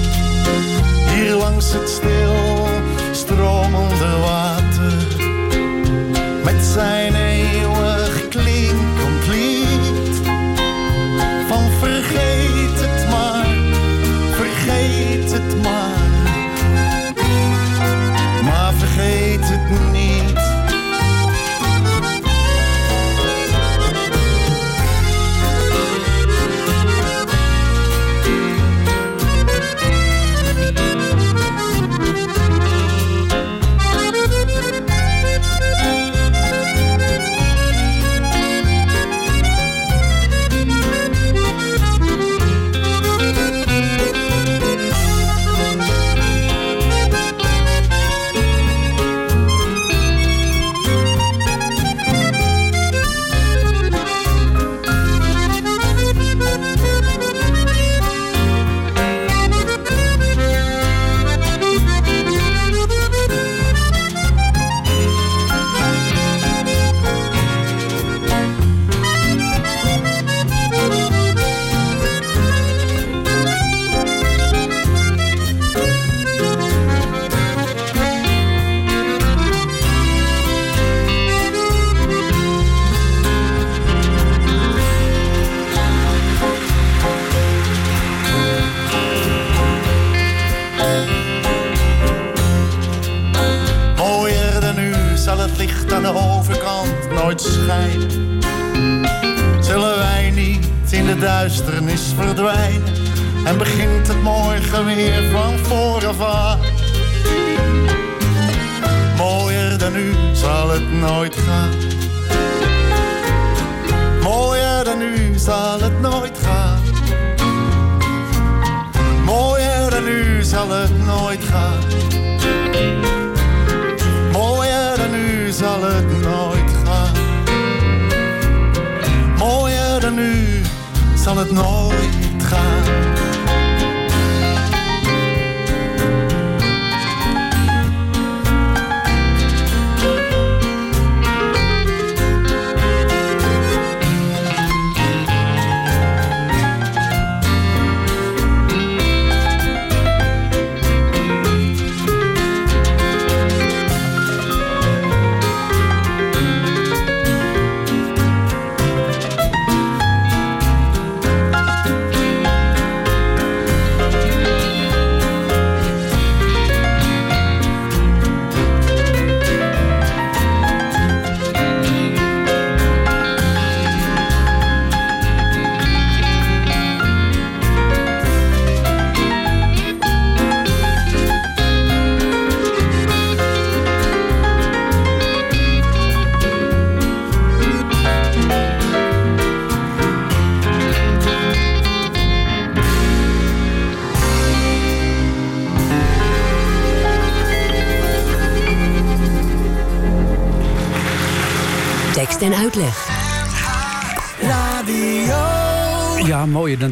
Hier 1.13 1.35
langs 1.35 1.73
het 1.73 1.89
stil 1.89 2.67
stromende 3.11 4.17
water. 4.19 4.93
Met 6.43 6.63
zijn 6.63 7.15
eeuwig 7.15 8.27
klinkend 8.27 9.27
lied 9.27 10.21
van 11.47 11.63
vergeet 11.79 12.79
het 12.79 13.09
maar, 13.09 13.47
vergeet 14.31 15.31
het 15.31 15.61
maar. 15.61 16.01
Maar 18.43 18.73
vergeet 18.73 19.49
het 19.49 19.91
niet. 19.91 20.02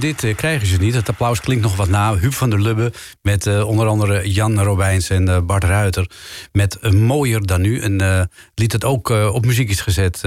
Dit 0.02 0.24
eh, 0.24 0.36
krijgen 0.36 0.68
ze 0.68 0.78
niet. 0.78 0.94
Het 0.94 1.10
applaus 1.10 1.40
klinkt 1.40 1.64
nog 1.64 1.76
wat 1.76 1.90
na. 1.90 2.16
Huub 2.16 2.34
van 2.34 2.50
der 2.50 2.62
Lubbe 2.62 2.94
met 3.22 3.48
eh, 3.48 3.68
onder 3.68 3.88
andere 3.88 4.32
Jan 4.32 4.60
Robijns 4.60 5.10
en 5.10 5.30
eh, 5.30 5.40
Bart 5.42 5.64
Ruiter. 5.64 6.10
Met 6.52 6.80
eh, 6.80 6.92
Mooier 6.92 7.42
dan 7.46 7.62
nu. 7.62 7.82
Een 7.82 8.28
lied 8.56 8.72
dat 8.72 8.84
ook 8.84 9.10
op 9.10 9.46
muziek 9.46 9.70
is 9.70 9.82
gezet. 9.82 10.20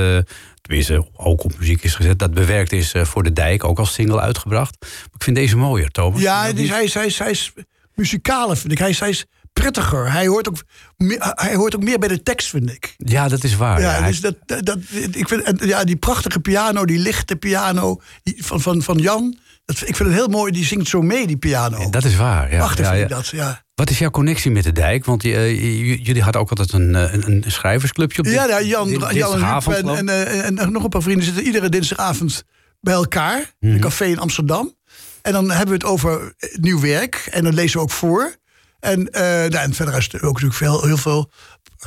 tenminste, 0.60 1.08
ook 1.16 1.44
op 1.44 1.58
muziek 1.58 1.82
is 1.82 1.94
gezet. 1.94 2.18
Dat 2.18 2.34
bewerkt 2.34 2.72
is 2.72 2.92
voor 2.96 3.22
de 3.22 3.32
dijk. 3.32 3.64
Ook 3.64 3.78
als 3.78 3.92
single 3.92 4.20
uitgebracht. 4.20 4.76
Maar 4.80 5.14
ik 5.14 5.22
vind 5.22 5.36
deze 5.36 5.56
mooier, 5.56 5.90
Thomas. 5.90 6.20
Ja, 6.20 6.52
dus 6.52 6.68
hij, 6.68 6.84
is, 6.84 6.94
hij, 6.94 7.06
is, 7.06 7.18
hij 7.18 7.30
is 7.30 7.52
muzikaler, 7.94 8.56
vind 8.56 8.72
ik. 8.72 8.78
Hij 8.78 8.90
is, 8.90 9.00
hij 9.00 9.08
is 9.08 9.24
prettiger. 9.52 10.12
Hij 10.12 10.26
hoort, 10.26 10.48
ook, 10.48 10.56
meer- 10.96 11.32
hij 11.34 11.54
hoort 11.54 11.74
ook 11.76 11.82
meer 11.82 11.98
bij 11.98 12.08
de 12.08 12.22
tekst, 12.22 12.48
vind 12.48 12.70
ik. 12.70 12.94
Ja, 12.96 13.28
dat 13.28 13.44
is 13.44 13.56
waar. 13.56 13.80
Ja, 13.80 14.06
dus 14.06 14.20
dat, 14.20 14.36
dat, 14.46 14.78
ik 15.12 15.28
vind, 15.28 15.64
ja, 15.64 15.84
die 15.84 15.96
prachtige 15.96 16.40
piano, 16.40 16.84
die 16.84 16.98
lichte 16.98 17.36
piano 17.36 18.00
die, 18.22 18.44
van, 18.44 18.60
van, 18.60 18.82
van 18.82 18.98
Jan. 18.98 19.38
Dat, 19.64 19.76
ik 19.76 19.96
vind 19.96 20.08
het 20.08 20.18
heel 20.18 20.28
mooi, 20.28 20.52
die 20.52 20.64
zingt 20.64 20.88
zo 20.88 21.02
mee, 21.02 21.26
die 21.26 21.36
piano. 21.36 21.90
dat 21.90 22.04
is 22.04 22.16
waar. 22.16 22.50
Ja. 22.52 22.58
Prachtig 22.58 22.96
Ja, 22.96 23.06
dat, 23.06 23.26
ja. 23.26 23.62
Wat 23.74 23.90
is 23.90 23.98
jouw 23.98 24.10
connectie 24.10 24.50
met 24.50 24.64
de 24.64 24.72
dijk? 24.72 25.04
Want 25.04 25.24
eh, 25.24 26.04
jullie 26.04 26.22
hadden 26.22 26.40
ook 26.40 26.50
altijd 26.50 26.72
een, 26.72 26.94
eh, 26.94 27.12
een, 27.12 27.28
een 27.44 27.52
schrijversclubje 27.52 28.18
op 28.18 28.26
Ja, 28.26 28.44
ja 28.46 28.62
Jan, 28.62 28.88
Jan 28.88 29.42
en, 29.42 29.88
en, 29.88 29.88
en, 29.96 30.08
eh, 30.08 30.44
en 30.62 30.72
nog 30.72 30.82
een 30.82 30.88
paar 30.88 31.02
vrienden 31.02 31.24
zitten 31.24 31.44
iedere 31.44 31.68
dinsdagavond 31.68 32.44
bij 32.80 32.94
elkaar. 32.94 33.38
In 33.38 33.46
Mhm. 33.60 33.74
een 33.74 33.80
café 33.80 34.04
in 34.04 34.18
Amsterdam. 34.18 34.74
En 35.22 35.32
dan 35.32 35.50
hebben 35.50 35.66
we 35.68 35.74
het 35.74 35.84
over 35.84 36.34
nieuw 36.60 36.80
werk. 36.80 37.28
En 37.30 37.44
dan 37.44 37.54
lezen 37.54 37.76
we 37.76 37.82
ook 37.82 37.90
voor. 37.90 38.36
En, 38.84 39.10
eh, 39.10 39.22
nou, 39.22 39.54
en 39.54 39.74
verder 39.74 39.96
is 39.96 40.08
er 40.12 40.22
ook 40.24 40.32
natuurlijk 40.32 40.54
veel, 40.54 40.84
heel 40.84 40.96
veel 40.96 41.30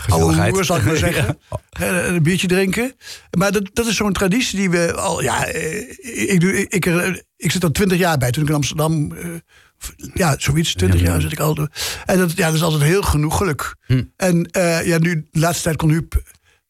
oude 0.08 0.64
zal 0.64 0.78
ik 0.78 0.84
maar 0.86 0.96
zeggen. 0.98 1.38
Een 1.80 2.24
biertje 2.24 2.48
drinken. 2.48 2.96
Maar 3.38 3.52
dat, 3.52 3.70
dat 3.74 3.88
is 3.88 3.96
zo'n 3.96 4.14
traditie 4.14 4.58
die 4.60 4.70
we 4.70 4.94
al... 4.94 5.22
Ja, 5.22 5.46
eh, 5.46 6.32
ik, 6.34 6.40
doe, 6.40 6.54
ik, 6.62 6.86
ik, 6.86 7.24
ik 7.38 7.52
zit 7.52 7.64
al 7.64 7.72
twintig 7.72 7.98
jaar 7.98 8.18
bij. 8.18 8.32
Toen 8.32 8.44
ik 8.44 8.50
in 8.50 8.56
Amsterdam... 8.56 9.12
eh, 9.12 9.30
ja, 10.14 10.36
zoiets. 10.38 10.74
Twintig 10.74 11.02
jaar 11.02 11.22
zit 11.22 11.32
ik 11.32 11.40
al. 11.40 11.68
En 12.06 12.18
dat, 12.18 12.32
ja, 12.38 12.46
dat 12.46 12.56
is 12.56 12.62
altijd 12.64 12.84
heel 12.84 13.02
genoegelijk. 13.02 13.76
Hm. 13.86 14.04
En 14.16 14.50
ja, 14.84 14.98
nu, 14.98 15.28
de 15.32 15.40
laatste 15.40 15.64
tijd 15.64 15.76
kon 15.76 15.90
Huub 15.90 16.22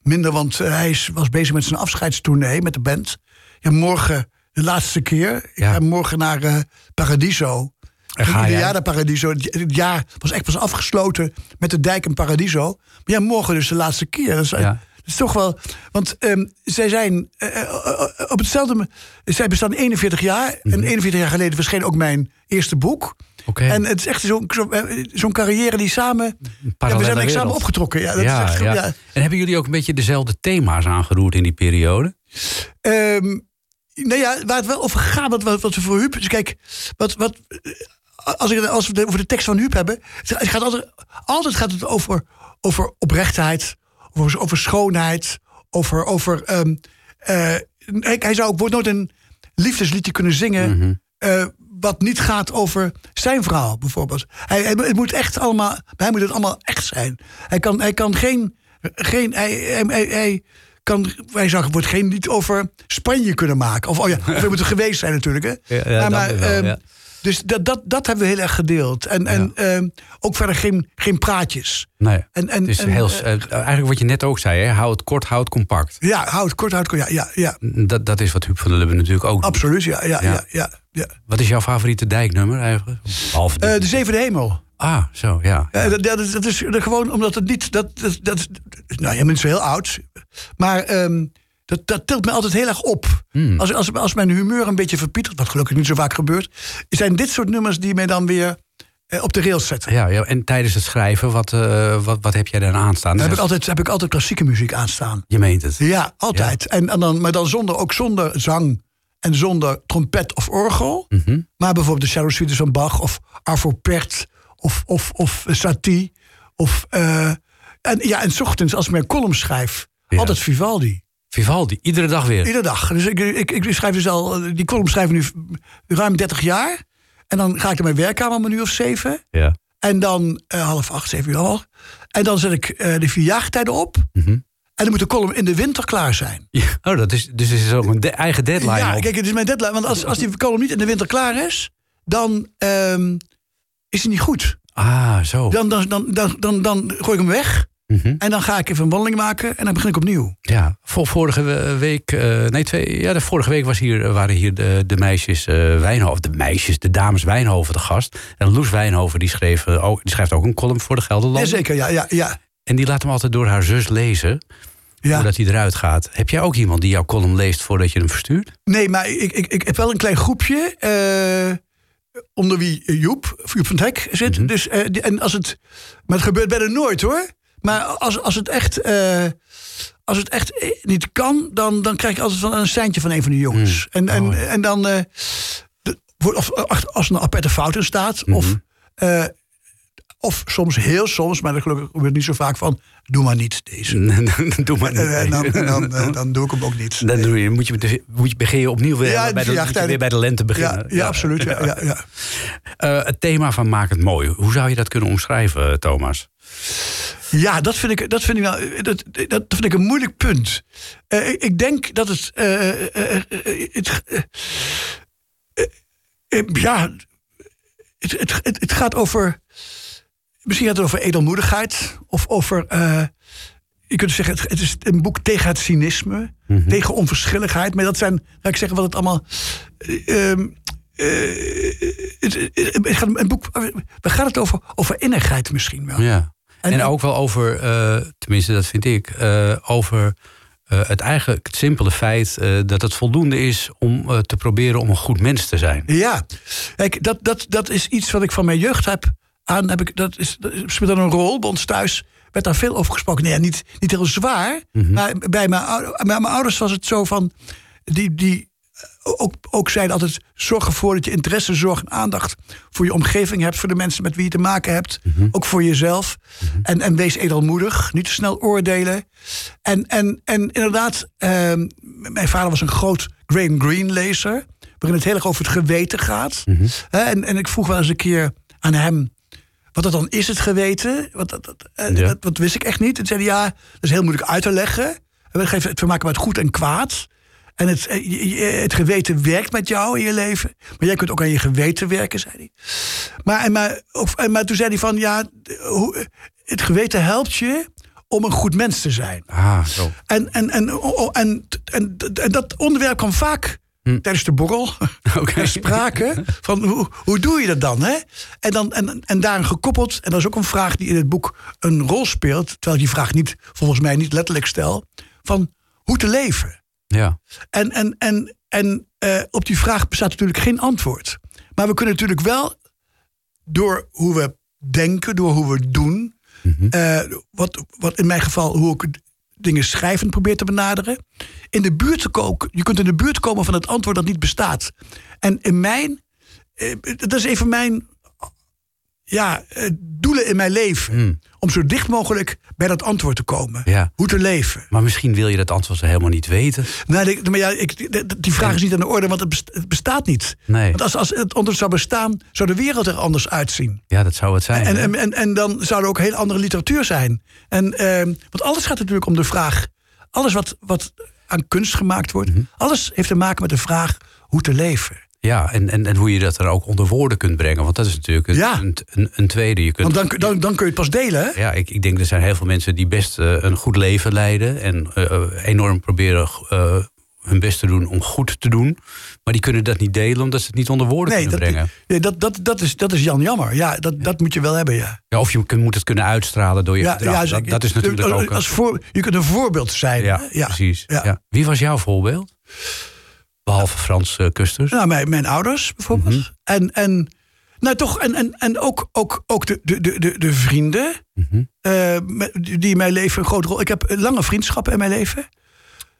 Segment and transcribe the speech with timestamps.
[0.02, 0.32] minder...
[0.32, 3.18] want hij is, was bezig met zijn afscheidstournee met de band.
[3.60, 5.36] Ja, morgen de laatste keer.
[5.36, 5.74] Ik Ja.
[5.74, 6.64] ga morgen naar
[6.94, 7.72] Paradiso.
[8.18, 8.60] En ga jij?
[8.60, 9.30] jaar naar Paradiso.
[9.30, 12.78] Het jaar was echt pas afgesloten met de dijk in Paradiso.
[13.06, 14.36] Maar ja, morgen dus de laatste keer.
[14.36, 14.60] Dat is, Ja.
[14.96, 15.60] dat is toch wel...
[15.92, 17.72] Want ehm, zij zijn eh, eh,
[18.28, 18.90] op hetzelfde...
[19.26, 20.60] Zij bestaan 41 jaar.
[20.64, 23.16] En 41 jaar geleden verscheen ook mijn eerste boek.
[23.46, 23.72] Mhm.
[23.72, 26.26] En het is echt zo'n zo, eh, zo'n carrière die samen...
[26.26, 28.02] Ja, we zijn eigenlijk samen opgetrokken.
[28.02, 28.74] Ja, dat ja, is echt, ja.
[28.74, 28.84] ja.
[29.14, 32.16] En hebben jullie ook een beetje dezelfde thema's aangeroerd in die periode?
[32.82, 33.40] Ehm,
[33.94, 36.14] nou ja, waar het wel over gaat, wat, wat, wat we voor Huub...
[36.14, 36.56] Dus kijk,
[36.98, 37.72] wat, wat, eh,
[38.36, 40.00] als, ik, als we het over de tekst van Huub hebben...
[40.26, 40.86] Het gaat altijd,
[41.26, 42.24] altijd gaat het over,
[42.62, 43.76] over oprechtheid,
[44.14, 45.38] over, over schoonheid...
[45.70, 46.06] over...
[46.06, 46.76] over ehm,
[47.18, 47.56] eh,
[48.00, 49.10] hij, hij zou ook nooit een
[49.56, 50.80] liefdesliedje kunnen zingen...
[51.18, 51.46] eh,
[51.80, 54.26] wat niet gaat over zijn verhaal, bijvoorbeeld.
[54.30, 57.18] Hij, hij- het moet echt allemaal, hem moet het allemaal echt zijn.
[57.48, 58.58] Hij kan, hij kan geen...
[58.82, 60.44] geen hij, hij, hij, hij
[60.84, 63.90] kan, wij zagen, wordt geen lied over Spanje kunnen maken.
[63.90, 65.46] Of, oh ja, we moeten geweest zijn natuurlijk.
[65.46, 65.76] Hè?
[65.76, 66.78] Ja, ja, maar, maar, wel, ehm, ja.
[67.28, 69.06] Dus dat, dat, dat hebben we heel erg gedeeld.
[69.06, 69.88] En, en ehm,
[70.20, 71.88] ook verder geen, geen praatjes.
[71.98, 72.26] Nee.
[72.32, 74.72] En, en, het heel, eh, eh, eigenlijk wat je net ook zei, hè?
[74.72, 75.96] hou het kort, hou het compact.
[76.00, 77.02] ja, houd kort, houd kort.
[77.02, 77.58] Ja, ja, ja.
[77.86, 79.84] Dat, dat is wat Huub van der Lubbe natuurlijk ook absoluut.
[79.84, 80.72] Ja, ja, Ja.
[80.92, 81.08] ja.
[81.26, 83.00] Wat is jouw favoriete dijknummer eigenlijk?
[83.32, 83.82] Behalve Eh, dit.
[83.82, 84.62] de Zevende Hemel.
[84.78, 85.68] Ah, zo, ja.
[85.72, 87.72] Ja, dat, dat, is, dat is gewoon omdat het niet.
[87.72, 88.48] Dat, dat, dat,
[88.88, 90.00] nou, jij bent zo heel oud.
[90.58, 91.26] Maar ehm,
[91.68, 93.06] dat, dat tilt me altijd heel erg op.
[93.30, 93.60] Hmm.
[93.60, 96.50] Als, als, als mijn humeur een beetje verpietert, wat gelukkig niet zo vaak gebeurt,
[96.90, 98.58] zijn dit soort nummers die mij dan weer
[99.08, 99.94] eh, op de rails zetten.
[99.94, 103.18] Ja, ja, en tijdens het schrijven, wat, eh, wat, wat heb jij dan aanstaan?
[103.18, 105.24] Dan heb ik, altijd, heb ik altijd klassieke muziek aanstaan.
[105.28, 105.76] Je meent het.
[105.78, 106.68] Ja, altijd.
[106.68, 108.84] En, en dan, maar dan zonder, ook zonder zang
[109.20, 111.06] en zonder trompet of orgel.
[111.10, 111.42] Mhm.
[111.58, 116.12] Maar bijvoorbeeld de Shadow Suites van Bach of Arvo Pärt of, of, of Satie.
[116.56, 117.30] Of, eh,
[117.82, 120.18] en, ja, en 's ochtends als ik mijn column schrijf, Ja.
[120.18, 121.02] altijd Vivaldi.
[121.44, 122.46] Vivaldi, iedere dag weer.
[122.46, 122.88] Iedere dag.
[122.94, 125.24] Dus ik, ik, ik schrijf dus al, die column schrijf ik nu
[125.98, 126.84] ruim 30 jaar.
[127.28, 129.20] En dan ga ik naar mijn werkkamer om een uur of zeven.
[129.32, 129.56] Ja.
[129.80, 131.62] En dan eh, half acht, zeven uur al.
[132.08, 133.96] En dan zet ik eh, de vier jaargetijden op.
[134.14, 134.30] Mhm.
[134.30, 134.44] En
[134.76, 136.48] dan moet de column in de winter klaar zijn.
[136.52, 139.02] Ja, Oh, dat is, dus is ook een de- eigen deadline ja, op.
[139.02, 139.72] kijk, het is mijn deadline.
[139.74, 141.70] Want als, als die column niet in de winter klaar is,
[142.06, 143.18] dan ehm,
[143.90, 144.58] is hij niet goed.
[144.74, 145.50] Ah, zo.
[145.50, 147.66] Dan, dan, dan, dan, dan, dan gooi ik hem weg.
[147.88, 148.16] Mhm.
[148.18, 149.58] En dan ga ik even een wandeling maken.
[149.58, 150.36] En dan begin ik opnieuw.
[150.42, 154.36] Ja, vor- vorige we- week, eh, nee, twee, ja, de vorige week was hier, waren
[154.36, 158.20] hier de, de meisjes eh Wijnhoven, de meisjes, de dames Wijnhoven te gast.
[158.38, 161.50] En Loes Wijnhoven, die, schreef, eh, ook, die schrijft ook een column voor de Gelderland.
[161.50, 162.38] Jazeker, ja, ja, ja.
[162.64, 164.46] En die laat hem altijd door haar zus lezen,
[165.00, 165.14] ja.
[165.16, 166.10] voordat hij eruit gaat.
[166.12, 168.52] Heb jij ook iemand die jouw column leest voordat je hem verstuurt?
[168.64, 170.76] Nee, maar ik, ik, ik heb wel een klein groepje.
[170.80, 171.56] eh,
[172.34, 174.38] onder wie Joep, Joep van het Hek zit.
[174.38, 174.48] Mhm.
[174.48, 175.58] dus, die- en als het,
[176.06, 177.26] maar het gebeurt bijna nooit hoor.
[177.68, 179.26] Maar als, als het echt, eh,
[180.04, 180.52] als het echt
[180.82, 183.88] niet kan, dan, dan krijg ik altijd wel een seintje van een van de jongens.
[183.92, 185.00] En, en, Oh, en dan, eh,
[185.82, 185.98] de-
[186.36, 186.52] of,
[186.94, 188.46] als er een aparte fout in staat, of,
[188.96, 189.24] eh,
[190.20, 193.62] of soms, heel soms, maar dat gelukkig gebeurt niet zo vaak van, doe maar niet
[193.64, 193.98] deze.
[194.64, 195.00] Doe maar niet.
[195.02, 197.08] En, dan, dan, eh, dan doe ik hem ook niet.
[197.08, 199.86] Dan doe je, moet, je, moet je, begin je opnieuw weer, Ja, bij, de, ja,
[199.86, 200.86] weer bij de lente beginnen.
[200.90, 201.44] Ja, ja, absoluut.
[201.44, 202.06] Ja, ja, ja.
[202.78, 204.30] Eh, het thema van Maak het mooi.
[204.30, 206.30] Hoe zou je dat kunnen omschrijven, Thomas?
[207.32, 210.62] Ja, dat vind ik, dat vind ik, wel, dat, dat vind ik een moeilijk punt.
[211.08, 212.32] Eh, ik, ik denk dat het.
[216.54, 216.92] ja,
[218.00, 219.40] het, het, het, het gaat over.
[220.42, 221.98] Misschien gaat het over edelmoedigheid.
[222.08, 222.66] Of over.
[222.68, 223.04] eh,
[223.88, 226.34] je kunt zeggen, het, het is een boek tegen het cynisme.
[226.68, 227.76] Tegen onverschilligheid.
[227.76, 229.26] Maar dat zijn, laat ik zeggen, wat het allemaal.
[229.78, 230.48] eh, ehm,
[230.96, 233.48] eh, het, het, het gaat een boek.
[233.52, 234.60] Waar gaat het over?
[234.76, 236.02] Over innigheid misschien wel.
[236.02, 236.36] Ja.
[236.74, 240.14] En, En- ook wel over, eh, tenminste dat vind ik, eh, over
[240.66, 244.96] eh, het eigenlijk het simpele feit dat het voldoende is om te proberen om een
[244.98, 245.84] goed mens te zijn.
[245.86, 246.26] Ja,
[246.76, 249.06] kijk, dat, dat, dat is iets wat ik van mijn jeugd heb
[249.44, 249.70] aan.
[249.70, 251.40] Heb ik, dat is, dat speelt dan een rol.
[251.40, 253.24] Bij ons thuis werd daar veel over gesproken.
[253.24, 254.62] Nee, niet, niet heel zwaar.
[254.72, 257.32] Maar bij mijn, bij mijn ouders was het zo van.
[257.84, 258.47] Die, die
[259.04, 262.36] ook, ook zeiden altijd: zorg ervoor dat je interesse, zorg en aandacht
[262.70, 265.00] voor je omgeving hebt, voor de mensen met wie je te maken hebt.
[265.32, 266.18] Ook voor jezelf.
[266.64, 269.04] en, en wees edelmoedig, niet te snel oordelen.
[269.62, 271.68] En, en, en inderdaad, ehm,
[272.12, 274.46] mijn vader was een groot Graham Greene lezer.
[274.78, 276.44] Waarin het heel erg over het geweten gaat.
[276.90, 279.10] Hè, en, en ik vroeg wel eens een keer aan hem.
[279.72, 281.10] Wat dat dan is, het geweten?
[281.12, 282.08] Wat, dat, dat, eh, Ja.
[282.08, 283.00] dat, dat wist ik echt niet.
[283.00, 284.86] En zei hij, ja, dat is heel moeilijk uit te leggen.
[285.32, 287.08] En we geven het vermaken met goed en kwaad.
[287.58, 290.56] En het, eh, het geweten werkt met jou in je leven.
[290.78, 292.52] Maar jij kunt ook aan je geweten werken, zei hij.
[293.24, 293.82] Maar, en maar,
[294.16, 295.24] en maar toen zei hij van, ja,
[295.70, 296.08] hoe,
[296.44, 297.70] het geweten helpt je
[298.08, 299.24] om een goed mens te zijn.
[299.26, 299.92] Ah, zo.
[300.06, 300.70] En, en, en,
[301.12, 304.70] en, en, en dat onderwerp kwam vaak tijdens de borrel
[305.34, 306.24] ter sprake.
[306.42, 307.84] Van hoe, hoe doe je dat dan?
[307.84, 307.98] Hè?
[308.40, 311.10] En, dan en, en daaraan gekoppeld, en dat is ook een vraag die in het
[311.10, 314.86] boek een rol speelt, terwijl ik die vraag niet, volgens mij niet letterlijk stel,
[315.24, 316.64] van hoe te leven.
[316.88, 317.20] Ja.
[317.50, 321.18] En, en, en, en eh, op die vraag bestaat natuurlijk geen antwoord.
[321.56, 322.56] Maar we kunnen natuurlijk wel
[323.44, 326.16] door hoe we denken, door hoe we doen.
[326.70, 329.00] eh, wat, wat in mijn geval, hoe ik
[329.36, 331.06] dingen schrijvend probeer te benaderen.
[331.50, 334.06] In de buurt te komen, je kunt in de buurt komen van het antwoord dat
[334.06, 334.72] niet bestaat.
[335.20, 336.02] En in mijn,
[336.54, 337.88] eh, dat is even mijn
[339.10, 341.22] ja, eh, doelen in mijn leven.
[341.40, 343.62] Om zo dicht mogelijk bij dat antwoord te komen.
[343.66, 343.92] Ja.
[343.96, 344.66] Hoe te leven.
[344.70, 346.66] Maar misschien wil je dat antwoord helemaal niet weten.
[346.88, 347.78] Nee, nee, maar ja, ik,
[348.24, 350.38] die- vraag is niet aan de orde, want het best- het bestaat niet.
[350.46, 350.70] Nee.
[350.70, 353.82] Want als, als het antwoord zou bestaan, zou de wereld er anders uitzien.
[353.88, 354.66] Ja, dat zou het zijn.
[354.78, 357.22] En, en, en dan zou er ook heel andere literatuur zijn.
[357.50, 359.68] En, ehm, want alles gaat natuurlijk om de vraag.
[360.12, 360.94] Alles wat, wat
[361.28, 362.42] aan kunst gemaakt wordt, Mhm.
[362.58, 364.96] alles heeft te maken met de vraag hoe te leven.
[365.20, 367.64] Ja, en, en, en hoe je dat er ook onder woorden kunt brengen.
[367.64, 368.60] Want dat is natuurlijk een, Ja.
[368.60, 369.64] een, een, een tweede.
[369.64, 371.24] Je kunt, Want dan, dan, dan kun je het pas delen.
[371.34, 371.42] Hè?
[371.42, 374.14] Ja, ik, ik denk er zijn heel veel mensen die best eh, een goed leven
[374.14, 374.62] leiden.
[374.62, 376.28] En eh, eh, enorm proberen
[377.22, 378.78] hun best te doen om goed te doen.
[379.24, 381.50] Maar die kunnen dat niet delen omdat ze het niet onder woorden Nee, kunnen dat,
[381.50, 381.70] brengen.
[381.88, 383.56] nee, dat, dat, dat, is, dat is Jan Jammer.
[383.56, 385.00] Ja, dat, dat moet je wel hebben, ja.
[385.08, 387.24] Ja, of je kun- moet het kunnen uitstralen door je ja, gedrag.
[387.30, 388.30] ja, dat, dat is natuurlijk als, ook...
[388.30, 390.04] een- Als voor, je kunt een voorbeeld zijn.
[390.04, 390.86] ja, precies.
[391.30, 392.34] Wie was jouw voorbeeld?
[393.48, 394.72] Behalve Frans eh, Kusters.
[394.72, 396.16] Nou, mijn, mijn ouders bijvoorbeeld.
[396.16, 396.24] Mhm.
[396.44, 397.08] En, en,
[397.60, 401.44] nou toch, en, en, en ook, ook, ook de, de, de, de, de vrienden Mhm.
[401.62, 401.98] eh,
[402.42, 403.62] die in mijn leven een grote rol.
[403.62, 405.28] Ik heb lange vriendschappen in mijn leven.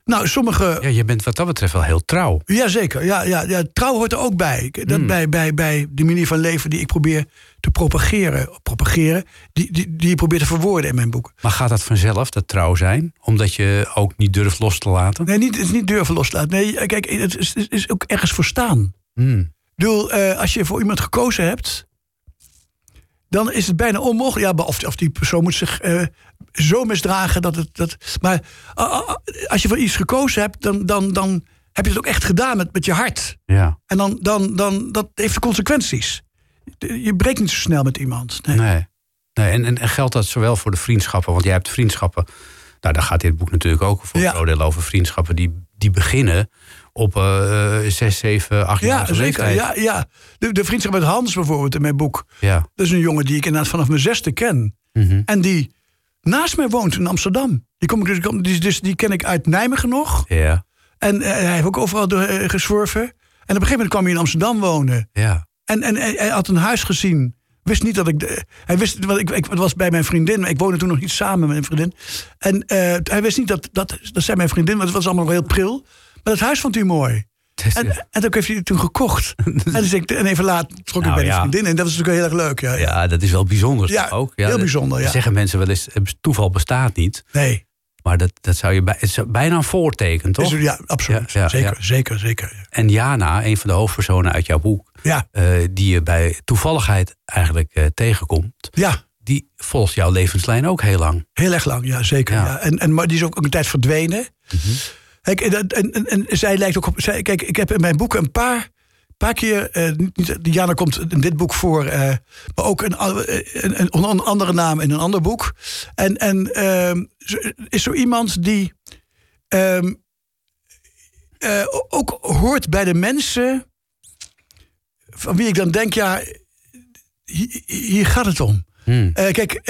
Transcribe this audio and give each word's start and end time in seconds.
Nou, 0.06 0.28
sommige... 0.28 0.78
Ja, 0.82 0.88
je 0.88 1.06
bent 1.06 1.24
wat 1.24 1.36
dat 1.36 1.46
betreft 1.46 1.74
wel 1.74 1.84
heel 1.84 2.00
trouw. 2.06 2.40
Jazeker, 2.46 3.06
ja, 3.06 3.22
ja, 3.24 3.42
ja, 3.42 3.64
trouw 3.74 3.94
hoort 3.94 4.12
er 4.12 4.18
ook 4.18 4.36
bij. 4.36 4.70
Dat 4.72 4.98
Hmm. 4.98 5.08
bij, 5.08 5.30
bij, 5.30 5.54
bij 5.54 5.86
de 5.90 6.04
manier 6.04 6.28
van 6.28 6.40
leven 6.40 6.70
die 6.70 6.80
ik 6.80 6.88
probeer 6.88 7.26
te 7.68 7.80
propageren. 7.80 8.50
Propageren, 8.64 9.24
die, 9.54 9.72
die, 9.72 9.96
die 9.96 10.10
je 10.10 10.16
probeert 10.16 10.42
te 10.42 10.48
verwoorden 10.48 10.90
in 10.90 10.96
mijn 10.96 11.10
boek. 11.10 11.34
Maar 11.42 11.52
gaat 11.52 11.70
dat 11.70 11.84
vanzelf, 11.84 12.30
dat 12.30 12.48
trouw 12.48 12.76
zijn? 12.76 13.14
Omdat 13.22 13.54
je 13.54 13.92
ook 13.94 14.18
niet 14.18 14.34
durft 14.34 14.60
los 14.60 14.80
te 14.80 14.90
laten? 14.90 15.26
Nee, 15.26 15.38
niet, 15.38 15.56
het 15.56 15.66
is 15.66 15.72
niet 15.72 15.88
durven 15.88 16.16
loslaten. 16.16 16.50
Nee, 16.50 16.86
kijk, 16.86 17.10
het 17.10 17.38
is, 17.38 17.54
het 17.54 17.72
is 17.72 17.90
ook 17.90 18.04
ergens 18.04 18.32
voor 18.32 18.46
staan. 18.46 18.94
Hmm. 19.14 19.40
Ik 19.40 19.74
bedoel, 19.76 20.12
eh, 20.12 20.40
als 20.40 20.54
je 20.54 20.66
voor 20.66 20.80
iemand 20.80 21.00
gekozen 21.00 21.46
hebt, 21.46 21.88
dan 23.30 23.52
is 23.52 23.68
het 23.68 23.76
bijna 23.76 24.00
onmogelijk. 24.00 24.58
Ja, 24.58 24.66
of, 24.66 24.84
of 24.84 24.96
die 24.96 25.10
persoon 25.10 25.44
moet 25.44 25.56
zich 25.56 25.80
eh, 25.80 26.04
zo 26.52 26.84
misdragen 26.84 27.42
dat 27.42 27.56
het. 27.56 27.70
Dat, 27.72 27.98
maar 28.22 28.42
als 29.48 29.62
je 29.62 29.68
voor 29.68 29.78
iets 29.78 29.96
gekozen 29.96 30.42
hebt, 30.42 30.62
dan, 30.62 30.86
dan, 30.86 31.14
dan 31.14 31.46
heb 31.72 31.86
je 31.86 31.92
het 31.92 32.00
ook 32.00 32.06
echt 32.06 32.24
gedaan 32.24 32.58
met, 32.58 32.74
met 32.74 32.86
je 32.86 32.94
hart. 32.94 33.38
Ja, 33.46 33.80
En 33.86 33.98
dan, 33.98 34.20
dan, 34.22 34.56
dan 34.56 34.92
dat 34.92 35.10
heeft 35.14 35.40
consequenties. 35.40 36.22
Je 36.78 37.16
breekt 37.16 37.40
niet 37.40 37.50
zo 37.50 37.56
snel 37.60 37.84
met 37.84 37.98
iemand. 37.98 38.46
Nee. 38.46 38.58
nee. 38.58 38.88
nee 39.34 39.50
en, 39.52 39.66
en, 39.66 39.78
en 39.78 39.90
geldt 39.90 40.14
dat 40.14 40.26
zowel 40.26 40.56
voor 40.56 40.72
de 40.72 40.78
vriendschappen? 40.78 41.32
Want 41.32 41.44
jij 41.44 41.54
hebt 41.54 41.70
vriendschappen. 41.70 42.26
Nou, 42.82 42.94
daar 42.94 43.04
gaat 43.04 43.22
dit 43.22 43.38
boek 43.38 43.52
natuurlijk 43.52 43.84
ook 43.84 44.06
voor 44.06 44.20
Ja. 44.20 44.28
een 44.30 44.34
groot 44.36 44.46
deel 44.48 44.62
over. 44.62 44.82
Vriendschappen 44.82 45.36
die, 45.36 45.66
die 45.78 45.90
beginnen 45.90 46.50
op 46.94 47.16
eh 47.16 47.78
zes, 47.88 48.18
zeven, 48.18 48.68
acht 48.68 48.82
jaar 48.82 49.08
Ja, 49.08 49.14
zeker. 49.14 49.50
Ja, 49.50 49.74
ja. 49.76 50.06
De, 50.38 50.52
de 50.52 50.64
vriendschap 50.64 50.94
met 50.94 51.04
Hans 51.04 51.34
bijvoorbeeld 51.34 51.76
in 51.76 51.82
mijn 51.82 51.98
boek. 51.98 52.26
ja. 52.40 52.68
Dat 52.76 52.86
is 52.86 52.92
een 52.92 53.00
jongen 53.00 53.26
die 53.26 53.36
ik 53.36 53.46
inderdaad 53.46 53.70
vanaf 53.70 53.88
mijn 53.88 54.00
zesde 54.00 54.32
ken. 54.32 54.78
Mhm. 54.94 55.22
En 55.26 55.42
die 55.42 55.76
naast 56.22 56.58
mij 56.58 56.68
woont 56.68 56.96
in 56.96 57.08
Amsterdam. 57.08 57.66
Die, 57.78 57.88
kom 57.90 58.08
ik 58.08 58.24
dus, 58.24 58.42
die, 58.42 58.60
dus, 58.60 58.80
die 58.82 58.96
ken 58.96 59.12
ik 59.12 59.24
uit 59.26 59.46
Nijmegen 59.46 59.90
nog. 59.90 60.26
Ja, 60.28 60.66
En 60.98 61.22
eh, 61.22 61.32
hij 61.32 61.54
heeft 61.54 61.66
ook 61.66 61.78
overal 61.78 62.08
door, 62.08 62.22
eh, 62.22 62.50
gezworven. 62.50 63.02
En 63.02 63.08
op 63.10 63.14
een 63.48 63.54
gegeven 63.56 63.70
moment 63.72 63.90
kwam 63.90 64.04
hij 64.04 64.12
in 64.14 64.20
Amsterdam 64.20 64.60
wonen. 64.60 65.10
ja. 65.12 65.47
En, 65.68 65.84
en 65.84 65.96
hij, 65.96 66.28
had 66.30 66.48
een 66.48 66.56
huis 66.56 66.84
gezien. 66.84 67.36
Wist 67.64 67.84
niet 67.84 67.96
dat 67.96 68.08
ik. 68.08 68.20
de- 68.20 68.44
hij 68.66 68.78
wist, 68.78 69.06
want 69.06 69.20
ik, 69.20 69.30
ik 69.30 69.46
was 69.46 69.74
bij 69.74 69.92
mijn 69.92 70.04
vriendin. 70.04 70.44
Ik 70.46 70.60
woonde 70.60 70.78
toen 70.78 70.88
nog 70.88 71.00
niet 71.00 71.12
samen 71.12 71.40
met 71.40 71.48
mijn 71.50 71.64
vriendin. 71.64 71.94
En 72.38 72.62
eh, 72.66 72.96
hij 73.04 73.22
wist 73.22 73.38
niet 73.38 73.48
dat, 73.48 73.70
dat. 73.72 73.98
Dat 74.12 74.24
zei 74.24 74.38
mijn 74.38 74.50
vriendin, 74.50 74.74
want 74.78 74.86
het 74.88 74.96
was 74.98 75.06
allemaal 75.06 75.24
nog 75.24 75.34
heel 75.34 75.44
pril. 75.44 75.86
Maar 76.24 76.34
het 76.34 76.42
huis 76.44 76.60
vond 76.60 76.76
hij 76.76 76.84
mooi. 76.84 77.24
En, 77.74 78.08
en 78.12 78.22
dat 78.22 78.34
heeft 78.34 78.48
hij 78.48 78.62
toen 78.62 78.80
gekocht. 78.80 79.34
en, 79.46 79.62
dus 79.74 79.94
ik, 79.94 80.12
en 80.12 80.26
even 80.26 80.44
later 80.44 80.78
trok 80.84 81.02
ik 81.02 81.10
Nou, 81.10 81.14
bij 81.14 81.24
de 81.24 81.30
ja. 81.30 81.40
vriendin. 81.40 81.66
En 81.66 81.76
dat 81.76 81.86
was 81.86 81.98
natuurlijk 81.98 82.24
heel 82.24 82.38
erg 82.40 82.48
leuk. 82.48 82.60
Ja, 82.62 82.74
ja. 82.74 82.80
Ja, 82.80 83.08
dat 83.08 83.22
is 83.22 83.32
wel 83.32 83.44
bijzonder 83.46 83.92
Ja, 83.92 84.08
ook. 84.10 84.32
heel 84.36 84.50
dat- 84.50 84.60
bijzonder, 84.60 84.98
ja. 84.98 85.04
dat 85.04 85.14
Zeggen 85.14 85.34
mensen 85.34 85.60
wel 85.60 85.68
eens, 85.70 85.88
toeval 86.22 86.50
bestaat 86.50 86.96
niet. 86.96 87.24
Nee, 87.32 87.66
Maar 88.08 88.18
dat, 88.18 88.32
dat 88.42 88.56
zou 88.56 88.74
je 88.74 88.82
bij, 88.82 88.94
het 89.00 89.10
is 89.10 89.20
bijna 89.28 89.56
een 89.56 89.64
voorteken, 89.64 90.32
toch? 90.32 90.54
is, 90.54 90.62
ja 90.62 90.80
absoluut. 90.86 91.32
Ja, 91.32 91.42
ja, 91.42 91.50
zeker, 91.50 91.76
ja. 91.78 91.82
zeker, 91.82 92.20
zeker. 92.20 92.68
En 92.70 92.90
Jana, 92.90 93.46
een 93.46 93.58
van 93.58 93.70
de 93.70 93.76
hoofdpersonen 93.76 94.32
uit 94.32 94.46
jouw 94.46 94.60
boek... 94.60 94.92
Ja, 95.02 95.28
eh, 95.32 95.44
die 95.72 95.94
je 95.94 96.02
bij 96.02 96.40
toevalligheid 96.44 97.16
eigenlijk 97.26 97.74
eh, 97.74 97.86
tegenkomt... 97.94 98.54
ja. 98.72 99.04
die 99.18 99.52
volgt 99.56 99.94
jouw 99.94 100.12
levenslijn 100.12 100.68
ook 100.68 100.82
heel 100.82 101.00
lang. 101.00 101.28
Heel 101.34 101.54
erg 101.54 101.66
lang, 101.66 101.88
ja, 101.88 102.04
zeker. 102.04 102.36
Ja. 102.36 102.60
En, 102.60 102.78
en, 102.78 102.94
maar 102.94 103.08
die 103.08 103.18
is 103.18 103.24
ook, 103.24 103.38
ook 103.38 103.44
een 103.44 103.50
tijd 103.50 103.68
verdwenen. 103.68 104.28
Kijk, 105.22 105.42
en, 105.42 105.68
en, 105.68 105.92
en, 105.92 106.06
en 106.06 106.38
zij 106.38 106.58
lijkt 106.58 106.78
ook 106.78 106.88
op. 106.88 107.02
Zij, 107.02 107.22
kijk, 107.22 107.42
ik 107.42 107.56
heb 107.56 107.72
in 107.72 107.82
mijn 107.82 107.98
boek 107.98 108.14
een 108.14 108.32
paar, 108.32 108.70
paar 109.18 109.34
keer. 109.34 109.72
Diana 110.42 110.74
komt 110.74 111.12
in 111.12 111.22
dit 111.22 111.38
boek 111.38 111.54
voor. 111.54 111.86
eh, 111.86 112.16
maar 112.56 112.66
ook 112.66 112.82
een, 112.82 112.98
eh, 112.98 113.40
een, 113.64 113.82
een, 113.82 114.04
een 114.04 114.20
andere 114.20 114.54
naam 114.54 114.80
in 114.80 114.92
een 114.92 115.00
ander 115.00 115.22
boek. 115.22 115.54
En, 115.96 116.18
en 116.18 116.54
ehm, 116.54 117.06
is 117.70 117.84
zo 117.84 117.94
iemand 117.94 118.44
die. 118.44 118.74
ehm, 119.48 119.94
eh, 121.38 121.66
ook 121.90 122.18
hoort 122.22 122.70
bij 122.70 122.84
de 122.84 122.94
mensen. 122.94 123.66
van 125.10 125.36
wie 125.36 125.48
ik 125.48 125.56
dan 125.56 125.72
denk, 125.72 125.94
ja. 125.94 126.22
Hier, 127.24 127.62
hier 127.66 128.06
gaat 128.06 128.26
het 128.26 128.40
om. 128.40 128.66
Hmm. 128.84 129.14
Kijk, 129.14 129.62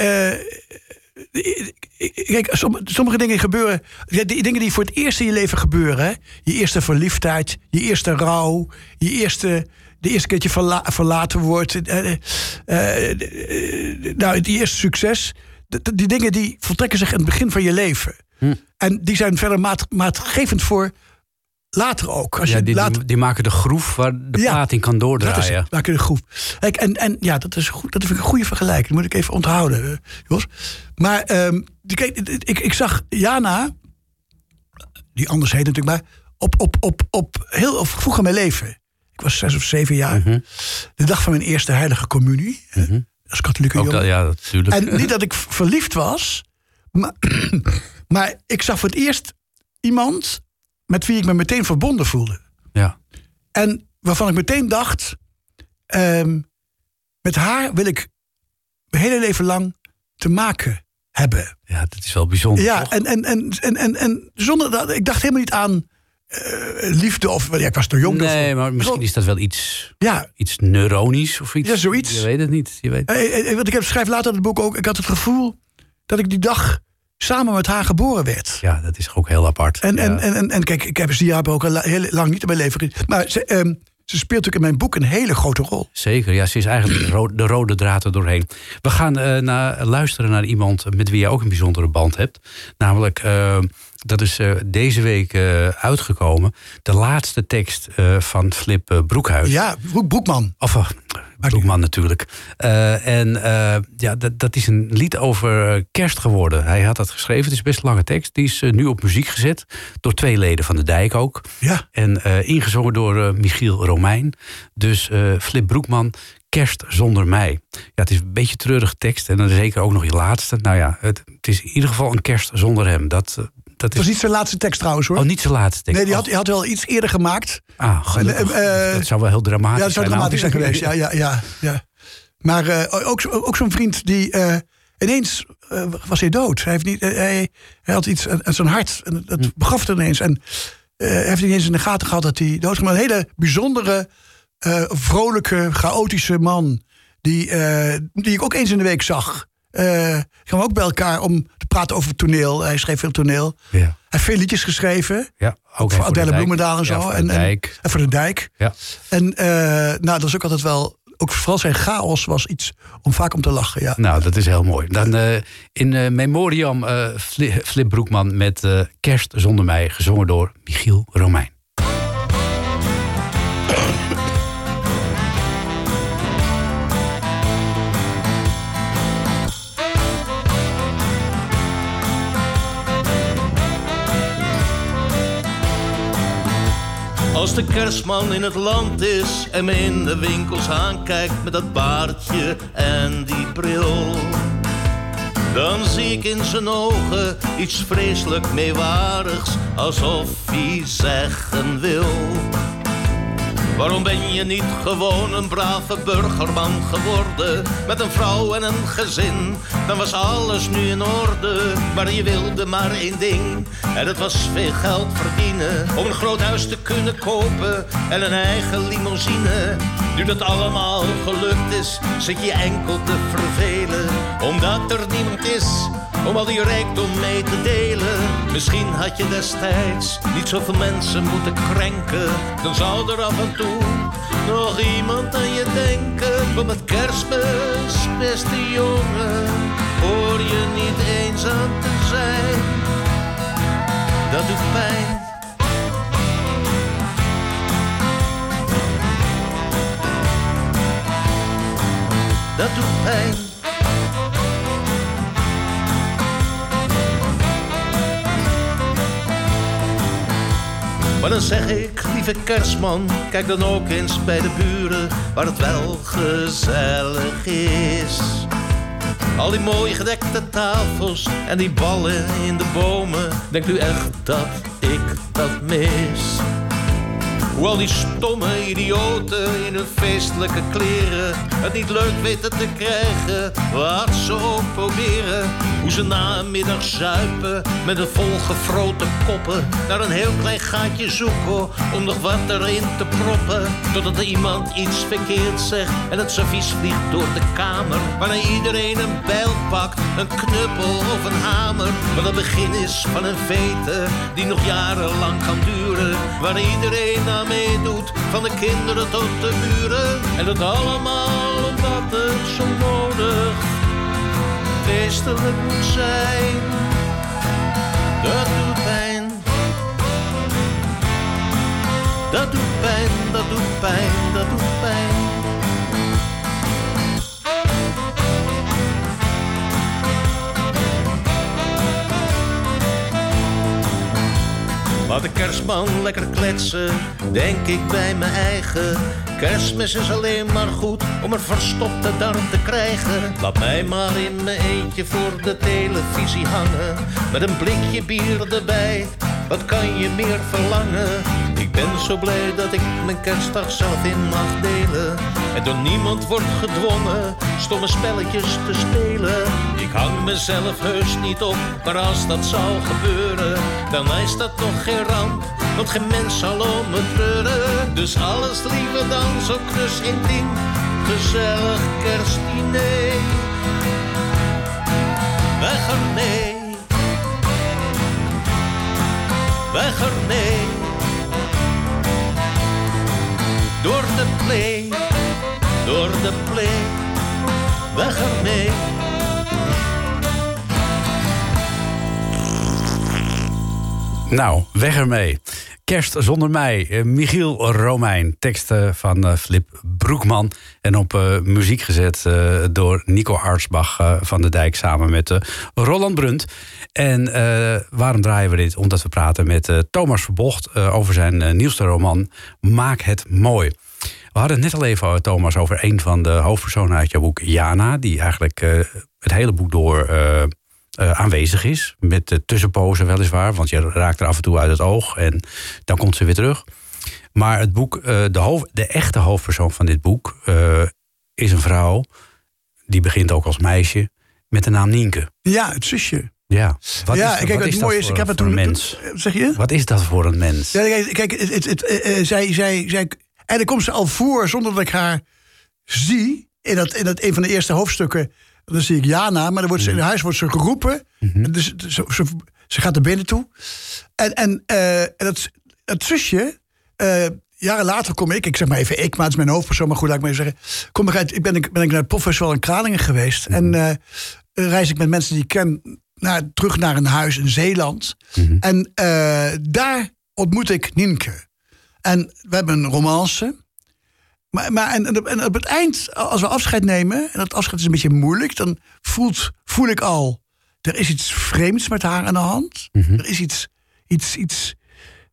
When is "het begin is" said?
302.24-303.04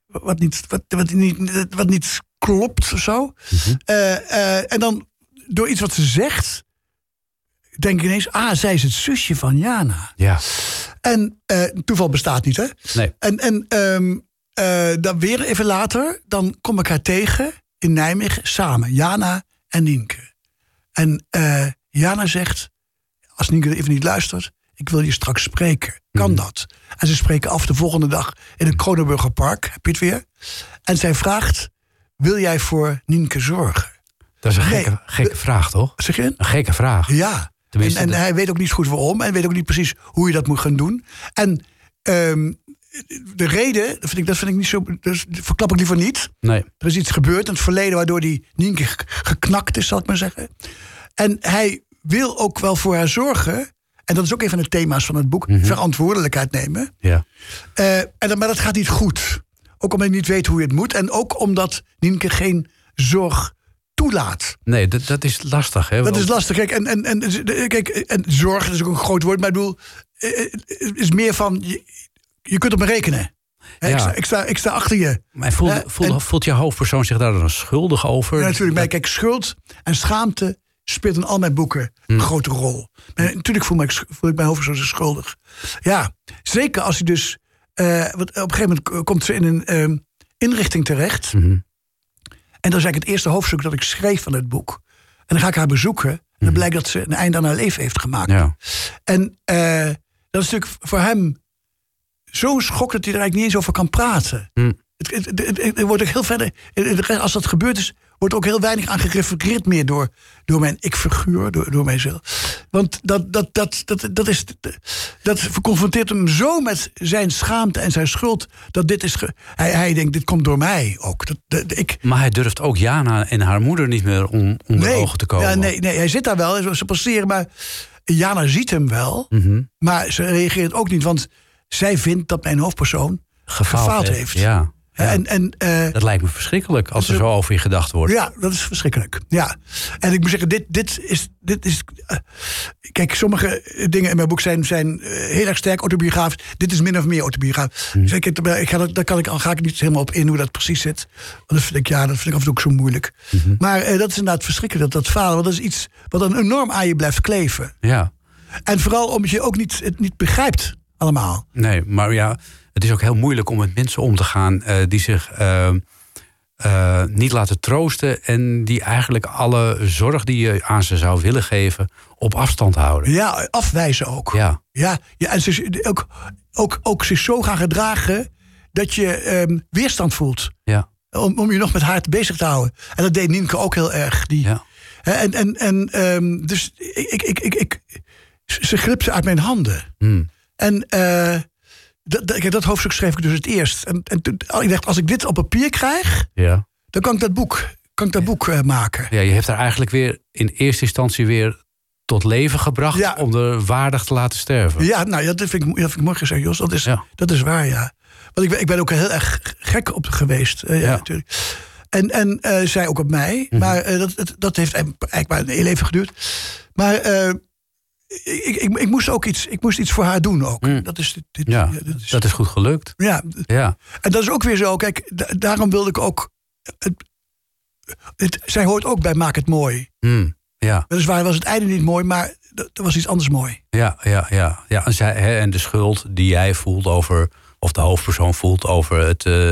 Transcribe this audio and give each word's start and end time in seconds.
wat 0.08 0.40
niet, 0.40 0.62
wat, 0.68 0.84
wat 0.88 1.12
niet, 1.12 1.66
wat 1.70 1.90
niet 1.90 2.20
klopt 2.38 2.94
of 2.94 3.00
zo. 3.00 3.34
Eh, 3.86 4.32
eh, 4.58 4.72
en 4.74 4.80
dan 4.80 5.08
door 5.48 5.70
iets 5.70 5.80
wat 5.82 5.94
ze 5.94 6.04
zegt, 6.06 6.64
denk 7.78 7.99
ik 7.99 8.05
ineens, 8.05 8.32
ah, 8.32 8.53
zij 8.53 8.73
is 8.73 8.84
het 8.84 8.91
zusje 8.91 9.36
van 9.36 9.57
Jana. 9.57 10.11
Ja. 10.15 10.39
En 11.01 11.41
eh, 11.45 11.63
toeval 11.63 12.09
bestaat 12.09 12.45
niet, 12.45 12.57
hè? 12.57 12.65
Nee. 12.93 13.13
En, 13.19 13.38
en 13.39 13.65
ehm, 13.67 14.17
eh, 14.53 14.95
dan 14.99 15.19
weer 15.19 15.41
even 15.41 15.65
later, 15.65 16.21
dan 16.28 16.57
kom 16.61 16.80
ik 16.80 16.88
haar 16.88 17.01
tegen 17.01 17.53
in 17.78 17.93
Nijmegen 17.93 18.47
samen. 18.47 18.93
Jana 18.93 19.43
en 19.67 19.84
Nienke. 19.84 20.34
En 20.91 21.26
eh, 21.30 21.67
Jana 21.89 22.26
zegt, 22.26 22.69
als 23.36 23.49
Nienke 23.49 23.76
even 23.76 23.91
niet 23.91 24.03
luistert... 24.03 24.51
ik 24.73 24.89
wil 24.89 25.01
je 25.01 25.11
straks 25.11 25.43
spreken. 25.43 25.93
Kan 26.11 26.36
dat? 26.36 26.65
En 26.97 27.07
ze 27.07 27.15
spreken 27.15 27.49
af 27.49 27.65
de 27.65 27.73
volgende 27.73 28.07
dag 28.07 28.34
in 28.57 28.65
het 28.65 28.76
Kronenburger 28.76 29.32
Park. 29.32 29.69
Heb 29.71 29.86
je 29.86 29.91
het 29.91 29.99
weer? 29.99 30.23
En 30.84 30.97
zij 30.97 31.13
vraagt, 31.15 31.69
wil 32.15 32.39
jij 32.39 32.59
voor 32.59 33.01
Nienke 33.05 33.39
zorgen? 33.39 33.91
Dat 34.39 34.51
is 34.51 34.57
een 34.57 34.69
Nee. 34.69 34.84
gekke, 34.84 35.01
gekke 35.05 35.36
vraag, 35.36 35.69
toch? 35.69 35.93
Zeg 35.95 36.15
je? 36.15 36.34
Een 36.38 36.45
gekke 36.45 36.73
vraag. 36.73 37.11
Ja. 37.11 37.51
En, 37.76 37.95
en 37.95 38.09
hij 38.17 38.36
weet 38.36 38.49
ook 38.49 38.57
niet 38.57 38.71
goed 38.71 38.88
waarom. 38.88 39.21
En 39.21 39.34
weet 39.34 39.45
ook 39.45 39.53
niet 39.53 39.65
precies 39.65 39.93
hoe 40.01 40.28
je 40.28 40.34
dat 40.34 40.47
moet 40.47 40.59
gaan 40.59 40.76
doen. 40.76 41.05
En 41.34 41.63
ehm, 42.01 42.53
de 43.36 43.47
reden, 43.47 43.88
dat 43.88 44.09
vind 44.09 44.17
ik, 44.17 44.26
dat 44.26 44.38
vind 44.38 44.51
ik 44.51 44.57
niet 44.57 44.67
zo. 44.67 44.84
Dat 44.99 45.26
verklap 45.30 45.71
ik 45.71 45.78
liever 45.78 45.95
niet. 45.95 46.30
Nee. 46.39 46.63
Er 46.78 46.88
is 46.88 46.95
iets 46.97 47.11
gebeurd 47.11 47.47
in 47.47 47.53
het 47.53 47.61
verleden 47.63 47.95
waardoor 47.95 48.19
die 48.19 48.45
Nienke 48.55 48.84
ge- 48.84 48.97
geknakt 49.07 49.78
is, 49.78 49.88
zal 49.88 49.99
ik 49.99 50.05
maar 50.05 50.17
zeggen. 50.17 50.47
En 51.13 51.38
hij 51.39 51.84
wil 52.01 52.39
ook 52.39 52.59
wel 52.59 52.76
voor 52.76 52.95
haar 52.95 53.07
zorgen. 53.07 53.69
En 54.05 54.15
dat 54.15 54.23
is 54.23 54.34
ook 54.34 54.41
een 54.41 54.49
van 54.49 54.59
de 54.59 54.67
thema's 54.67 55.05
van 55.05 55.15
het 55.15 55.30
boek: 55.30 55.45
verantwoordelijkheid 55.65 56.51
nemen. 56.51 56.89
Ja. 56.99 57.26
Eh, 57.73 57.97
en 57.99 58.09
dan, 58.17 58.38
maar 58.38 58.47
dat 58.47 58.59
gaat 58.59 58.76
niet 58.76 58.88
goed. 58.89 59.41
Ook 59.78 59.93
omdat 59.93 60.07
je 60.07 60.13
niet 60.15 60.28
weet 60.28 60.45
hoe 60.47 60.59
je 60.59 60.65
het 60.65 60.76
moet. 60.76 60.93
En 60.93 61.11
ook 61.11 61.39
omdat 61.39 61.84
Nienke 61.99 62.30
geen 62.30 62.69
zorg 62.93 63.53
toelaat. 63.96 64.58
Nee, 64.64 64.88
dat, 64.88 65.06
dat 65.08 65.24
is 65.24 65.39
lastig, 65.50 65.89
hè? 65.89 66.02
Dat 66.02 66.18
is 66.18 66.28
lastig. 66.28 66.56
Kijk, 66.56 66.72
en, 66.72 66.88
en, 66.88 67.04
en, 67.04 67.68
kijk, 67.68 67.88
en 67.88 68.24
zorg 68.28 68.66
dat 68.66 68.74
is 68.74 68.84
ook 68.84 68.88
een 68.89 68.96
groot 68.98 69.24
woord, 69.24 69.39
maar 69.39 69.48
ik 69.48 69.54
bedoel, 69.54 69.78
eh, 70.18 70.46
eh, 70.46 70.52
het 70.68 70.98
is 70.98 71.12
meer 71.12 71.34
van, 71.34 71.62
je, 71.66 71.84
je 72.41 72.58
kunt 72.58 72.74
op 72.74 72.80
me 72.80 72.86
rekenen. 72.86 73.34
Ja. 73.80 73.88
Ik, 73.88 74.00
sta, 74.00 74.14
ik, 74.14 74.26
sta, 74.26 74.43
ik 74.43 74.58
sta 74.58 74.70
achter 74.72 74.98
je. 74.98 75.22
Maar 75.32 75.54
voelt, 75.54 75.84
voelt, 75.86 76.10
en- 76.10 76.22
voelt 76.22 76.46
je 76.46 76.52
hoofdpersoon 76.52 77.06
zich 77.06 77.18
daar 77.18 77.32
dan 77.34 77.50
schuldig 77.50 78.08
over? 78.08 78.39
Ja, 78.39 78.46
natuurlijk, 78.46 78.78
maar 78.78 78.88
kijk, 78.88 79.06
schuld 79.06 79.56
en 79.84 79.96
schaamte 79.96 80.60
speelt 80.84 81.16
in 81.16 81.24
al 81.24 81.39
mijn 81.39 81.54
boeken 81.54 81.93
een 82.06 82.20
grote 82.20 82.50
rol. 82.50 82.88
Maar 83.16 83.36
natuurlijk 83.36 83.66
voel, 83.66 83.82
ik, 83.82 84.04
voel 84.10 84.30
ik 84.30 84.36
mijn 84.36 84.48
hoofd 84.48 84.64
zo 84.64 84.74
schuldig. 84.74 85.36
Ja, 85.80 86.16
zeker 86.43 86.82
als 86.82 86.96
hij 86.96 87.06
dus, 87.06 87.38
want 88.16 88.30
op 88.30 88.36
een 88.36 88.54
gegeven 88.54 88.78
moment 88.84 89.06
komt 89.06 89.24
ze 89.24 89.34
in 89.34 89.43
een 89.43 89.66
ehm, 89.66 89.98
inrichting 90.38 90.86
terecht. 90.86 91.34
En 92.66 92.72
dat 92.72 92.80
is 92.80 92.86
eigenlijk 92.86 93.03
het 93.03 93.13
eerste 93.13 93.30
hoofdstuk 93.30 93.61
dat 93.61 93.74
ik 93.74 93.82
schreef 93.84 94.24
van 94.24 94.34
het 94.34 94.49
boek. 94.49 94.82
En 95.18 95.26
dan 95.28 95.39
ga 95.39 95.47
ik 95.47 95.55
haar 95.55 95.68
bezoeken. 95.68 96.09
En 96.11 96.45
dan 96.45 96.53
blijkt 96.53 96.74
dat 96.76 96.88
ze 96.88 96.99
een 96.99 97.13
einde 97.13 97.38
aan 97.38 97.43
haar 97.43 97.55
leven 97.55 97.82
heeft 97.82 97.99
gemaakt. 97.99 98.32
Ja. 98.32 98.55
En 99.03 99.39
eh, 99.43 99.86
dat 100.30 100.41
is 100.43 100.49
natuurlijk 100.51 100.72
voor 100.80 100.99
hem 100.99 101.43
zo'n 102.24 102.61
schok 102.61 102.91
dat 102.91 103.05
hij 103.05 103.13
er 103.13 103.20
eigenlijk 103.20 103.34
niet 103.34 103.43
eens 103.43 103.55
over 103.55 103.72
kan 103.74 103.89
praten. 103.89 104.49
Hm. 104.53 104.72
Het, 104.97 105.26
het, 105.26 105.26
het, 105.47 105.61
het- 105.63 105.82
wordt 105.82 106.01
ook 106.01 106.07
heel 106.07 106.24
verder, 106.24 106.51
als 107.20 107.34
dat 107.34 107.45
gebeurd 107.47 107.78
is, 107.78 107.93
wordt 108.18 108.34
ook 108.34 108.45
heel 108.45 108.59
weinig 108.59 108.88
aan 108.88 108.99
gerefereerd 108.99 109.66
meer 109.66 109.86
door, 109.86 110.09
door 110.45 110.59
mijn 110.59 110.78
ik-figuur, 110.80 111.51
door, 111.51 111.72
door 111.72 111.86
mijzelf. 111.86 112.20
Want 112.70 112.99
dat, 113.03 113.34
dat, 113.34 113.49
dat, 113.51 113.82
dat, 113.86 114.09
dat, 114.11 114.28
is, 114.28 114.43
dat 115.22 115.49
confronteert 115.61 116.09
hem 116.09 116.28
zo 116.28 116.59
met 116.59 116.91
zijn 116.93 117.32
schaamte 117.32 117.80
en 117.80 117.91
zijn 117.91 118.07
schuld, 118.07 118.47
dat 118.72 118.88
dit 118.88 119.03
is. 119.03 119.16
hij, 119.55 119.72
hij 119.72 119.93
denkt, 119.93 120.13
dit 120.13 120.24
komt 120.24 120.45
door 120.45 120.57
mij 120.57 120.95
ook. 120.99 121.26
Dat, 121.26 121.38
dat, 121.47 121.78
ik, 121.78 121.97
Maar 122.01 122.20
hij 122.20 122.30
durft 122.30 122.61
ook 122.61 122.78
Jana 122.78 123.30
en 123.30 123.41
haar 123.41 123.61
moeder 123.61 123.88
niet 123.88 124.03
meer 124.03 124.26
on, 124.26 124.59
onder 124.66 124.93
ogen 124.95 125.18
te 125.18 125.26
komen. 125.26 125.49
ja, 125.49 125.55
nee, 125.55 125.80
nee, 125.80 125.97
hij 125.97 126.07
zit 126.07 126.24
daar 126.24 126.38
wel, 126.38 126.76
ze 126.76 126.86
passeren, 126.86 127.28
maar 127.28 127.45
Jana 128.03 128.47
ziet 128.47 128.70
hem 128.70 128.88
wel. 128.88 129.26
Mhm. 129.30 129.61
Maar 129.78 130.11
ze 130.11 130.24
reageert 130.26 130.74
ook 130.74 130.89
niet, 130.89 131.03
want 131.03 131.28
zij 131.68 131.97
vindt 131.97 132.28
dat 132.28 132.43
mijn 132.43 132.59
hoofdpersoon 132.59 133.22
Gefaald, 133.45 133.84
gefaald 133.84 134.07
hè? 134.07 134.13
heeft. 134.13 134.32
Ja. 134.32 134.74
Ja. 134.96 135.12
En, 135.12 135.26
en, 135.26 135.56
eh, 135.58 135.91
dat 135.91 136.04
lijkt 136.04 136.24
me 136.24 136.30
verschrikkelijk 136.30 136.89
als 136.89 137.10
er 137.10 137.16
zo 137.16 137.28
over 137.28 137.54
je 137.54 137.60
gedacht 137.60 137.91
wordt. 137.91 138.14
ja, 138.14 138.34
dat 138.39 138.52
is 138.52 138.62
verschrikkelijk. 138.62 139.20
Ja. 139.28 139.56
En 140.00 140.14
ik 140.14 140.20
moet 140.20 140.30
zeggen, 140.30 140.50
dit, 140.50 140.66
dit 140.68 141.00
is. 141.04 141.28
Dit 141.39 141.66
is 141.66 141.84
eh, 142.06 142.18
kijk, 142.91 143.16
sommige 143.16 143.88
dingen 143.89 144.10
in 144.10 144.16
mijn 144.16 144.28
boek 144.28 144.41
zijn, 144.41 144.66
zijn 144.66 145.02
eh, 145.02 145.10
heel 145.12 145.48
erg 145.48 145.58
sterk 145.58 145.80
autobiografisch. 145.80 146.43
Dit 146.58 146.72
is 146.72 146.82
min 146.82 146.98
of 146.98 147.06
meer 147.06 147.22
autobiografisch. 147.22 147.91
Dus 147.93 148.12
ik, 148.12 148.26
ik 148.26 148.70
ga, 148.70 148.88
daar 148.88 149.04
kan 149.04 149.18
ik, 149.18 149.28
al 149.28 149.39
ga 149.39 149.52
ik 149.52 149.62
niet 149.62 149.80
helemaal 149.80 150.02
op 150.02 150.12
in 150.12 150.28
hoe 150.28 150.38
dat 150.38 150.52
precies 150.52 150.82
zit. 150.82 151.08
Want 151.36 151.46
dat 151.48 151.62
vind 151.62 151.76
ik, 151.76 151.88
ja, 151.88 152.08
dat 152.08 152.16
vind 152.18 152.28
ik 152.28 152.34
af 152.34 152.38
en 152.38 152.43
toe 152.43 152.54
ook 152.54 152.62
zo 152.62 152.70
moeilijk. 152.70 153.14
Maar 153.58 153.82
eh, 153.82 153.98
dat 153.98 154.10
is 154.10 154.18
inderdaad 154.18 154.43
verschrikkelijk, 154.43 154.91
dat, 154.91 155.04
dat 155.04 155.12
falen. 155.12 155.34
Want 155.34 155.43
dat 155.43 155.54
is 155.54 155.60
iets 155.60 155.88
wat 156.08 156.22
dan 156.22 156.38
enorm 156.38 156.72
aan 156.72 156.88
je 156.88 156.96
blijft 156.96 157.22
kleven. 157.22 157.74
Ja. 157.80 158.12
En 158.64 158.80
vooral 158.80 159.08
omdat 159.08 159.30
je 159.30 159.41
ook 159.41 159.58
niet, 159.58 159.80
het 159.84 160.00
niet 160.00 160.18
begrijpt 160.18 160.76
allemaal. 160.98 161.48
Nee, 161.52 161.84
maar 161.86 162.14
ja, 162.14 162.38
het 162.76 162.84
is 162.84 162.91
ook 162.91 163.01
heel 163.01 163.15
moeilijk 163.15 163.49
om 163.49 163.57
met 163.57 163.76
mensen 163.76 164.01
om 164.01 164.15
te 164.15 164.23
gaan 164.23 164.63
eh, 164.63 164.78
die 164.88 164.99
zich 164.99 165.32
eh, 165.32 165.67
eh, 166.55 167.03
niet 167.03 167.32
laten 167.32 167.59
troosten 167.59 168.23
en 168.23 168.65
die 168.65 168.82
eigenlijk 168.82 169.26
alle 169.26 169.78
zorg 169.82 170.23
die 170.23 170.38
je 170.38 170.63
aan 170.63 170.84
ze 170.84 170.97
zou 170.97 171.21
willen 171.21 171.43
geven 171.43 171.89
op 172.15 172.36
afstand 172.36 172.76
houden. 172.76 173.11
Ja, 173.11 173.47
afwijzen 173.49 174.05
ook. 174.05 174.32
Ja, 174.34 174.61
Ja, 174.71 174.97
ja 175.17 175.30
en 175.32 175.41
ze, 175.41 175.84
ook, 175.88 176.07
ook, 176.51 176.80
ook 176.82 177.03
zich 177.03 177.19
zo 177.19 177.41
gaan 177.41 177.57
gedragen 177.57 178.30
dat 178.71 178.93
je 178.93 179.13
ehm, 179.13 179.59
weerstand 179.69 180.13
voelt. 180.13 180.49
ja, 180.63 180.89
Om, 181.09 181.39
om 181.39 181.51
je 181.51 181.57
nog 181.57 181.73
met 181.73 181.82
haar 181.82 182.03
bezig 182.09 182.38
te 182.38 182.45
houden. 182.45 182.73
En 182.95 183.03
dat 183.03 183.13
deed 183.13 183.30
Nienke 183.30 183.57
ook 183.57 183.76
heel 183.76 183.93
erg. 183.93 184.26
Die, 184.26 184.41
ja. 184.41 184.63
Hè, 185.01 185.11
En, 185.11 185.34
en, 185.34 185.53
en 185.53 185.89
ehm, 185.91 186.45
dus 186.45 186.71
ik, 186.93 187.23
ik, 187.23 187.39
ik, 187.39 187.55
ik, 187.55 187.82
ze 188.45 188.78
glipte 188.78 189.11
uit 189.11 189.23
mijn 189.23 189.39
handen. 189.39 189.95
Hmm. 189.97 190.30
En 190.55 190.86
eh, 190.88 191.39
dat, 192.08 192.28
dat, 192.28 192.51
dat 192.51 192.64
hoofdstuk 192.64 192.91
schreef 192.91 193.14
ik 193.14 193.22
dus 193.22 193.34
het 193.34 193.45
eerst. 193.45 193.84
En, 193.84 194.01
en 194.03 194.22
toen, 194.22 194.38
ik 194.62 194.70
dacht, 194.70 194.86
als 194.86 194.97
ik 194.97 195.08
dit 195.08 195.26
op 195.26 195.34
papier 195.34 195.70
krijg, 195.70 196.26
ja. 196.34 196.68
dan 196.89 197.01
kan 197.01 197.14
ik 197.14 197.20
dat 197.20 197.34
boek, 197.34 197.68
kan 197.93 198.08
ik 198.08 198.14
dat 198.14 198.24
boek 198.24 198.47
eh, 198.47 198.62
maken. 198.62 199.08
Ja, 199.10 199.20
je 199.22 199.32
hebt 199.32 199.47
haar 199.47 199.58
eigenlijk 199.58 199.91
weer 199.91 200.18
in 200.32 200.47
eerste 200.47 200.82
instantie 200.84 201.26
weer 201.26 201.64
tot 202.06 202.24
leven 202.24 202.60
gebracht 202.60 202.97
Ja. 202.97 203.16
om 203.20 203.36
er 203.36 203.62
waardig 203.66 204.03
te 204.03 204.14
laten 204.14 204.39
sterven. 204.39 204.86
Ja, 204.86 205.03
nou, 205.03 205.24
ja, 205.24 205.34
dat, 205.34 205.49
vind 205.49 205.64
ik, 205.64 205.70
dat 205.70 205.78
vind 205.78 205.95
ik 205.95 206.01
mooi 206.01 206.18
gezegd, 206.18 206.41
Jos. 206.41 206.58
Dat 206.58 206.72
is, 206.74 206.84
Ja. 206.84 207.03
dat 207.16 207.32
is 207.32 207.41
waar, 207.41 207.66
ja. 207.68 207.91
Want 208.34 208.47
ik, 208.47 208.49
ben- 208.49 208.60
ik 208.62 208.68
ben 208.68 208.80
ook 208.80 208.89
heel 208.89 209.12
erg 209.12 209.56
gek 209.60 209.95
op 209.95 210.06
geweest. 210.08 210.64
eh, 210.64 210.82
ja, 210.82 210.89
natuurlijk. 210.95 211.30
En, 211.89 212.10
en 212.10 212.39
eh, 212.39 212.68
zij 212.68 212.88
ook 212.88 212.99
op 212.99 213.10
mij. 213.10 213.47
Mhm. 213.49 213.60
Maar 213.60 213.84
dat, 213.97 214.16
dat, 214.16 214.36
dat 214.38 214.56
heeft 214.56 214.74
eigenlijk 214.74 215.28
maar 215.28 215.39
een 215.39 215.47
heel 215.47 215.66
even 215.66 215.86
geduurd. 215.86 216.12
Maar 216.74 216.93
ik, 218.24 218.55
ik, 218.55 218.78
ik, 218.78 218.89
moest 218.89 219.09
ook 219.09 219.26
iets, 219.26 219.45
ik 219.47 219.61
moest 219.61 219.80
iets 219.80 219.91
voor 219.91 220.03
haar 220.03 220.22
doen 220.22 220.45
ook. 220.45 220.61
Mm. 220.61 220.84
Dat 220.84 220.97
is, 220.99 221.13
dit, 221.13 221.24
dit- 221.32 221.47
Ja, 221.47 221.70
ja, 221.74 221.80
dat 221.84 221.95
is, 222.01 222.09
dat 222.09 222.24
is 222.24 222.32
goed 222.32 222.47
gelukt. 222.47 222.93
ja, 222.97 223.22
Ja, 223.45 223.78
en 224.01 224.11
dat 224.11 224.22
is 224.22 224.30
ook 224.30 224.43
weer 224.43 224.55
zo. 224.57 224.76
Kijk, 224.76 225.11
da- 225.13 225.34
daarom 225.38 225.70
wilde 225.70 225.89
ik 225.89 225.97
ook... 225.97 226.30
Het, 226.78 226.93
het, 228.16 228.39
zij 228.45 228.66
hoort 228.66 228.86
ook 228.86 229.01
bij 229.01 229.13
Maak 229.13 229.36
het 229.36 229.47
Mooi. 229.47 229.89
Hmm. 229.99 230.36
ja, 230.57 230.86
Weliswaar 230.88 231.24
was 231.24 231.36
het 231.36 231.43
einde 231.43 231.66
niet 231.66 231.82
mooi, 231.82 232.03
maar 232.03 232.34
er 232.55 232.70
er 232.74 232.84
was 232.84 232.95
iets 232.95 233.07
anders 233.07 233.30
mooi. 233.30 233.61
ja, 233.70 233.97
ja, 234.01 234.28
ja. 234.30 234.63
ja 234.68 234.86
en, 234.86 234.93
zij, 234.93 235.13
hè, 235.13 235.39
en 235.39 235.49
de 235.49 235.57
schuld 235.57 236.05
die 236.09 236.28
jij 236.28 236.53
voelt 236.53 236.86
over, 236.86 237.32
of 237.59 237.72
de 237.72 237.82
hoofdpersoon 237.82 238.34
voelt 238.34 238.66
over 238.66 238.99
het, 238.99 239.26
eh, 239.26 239.51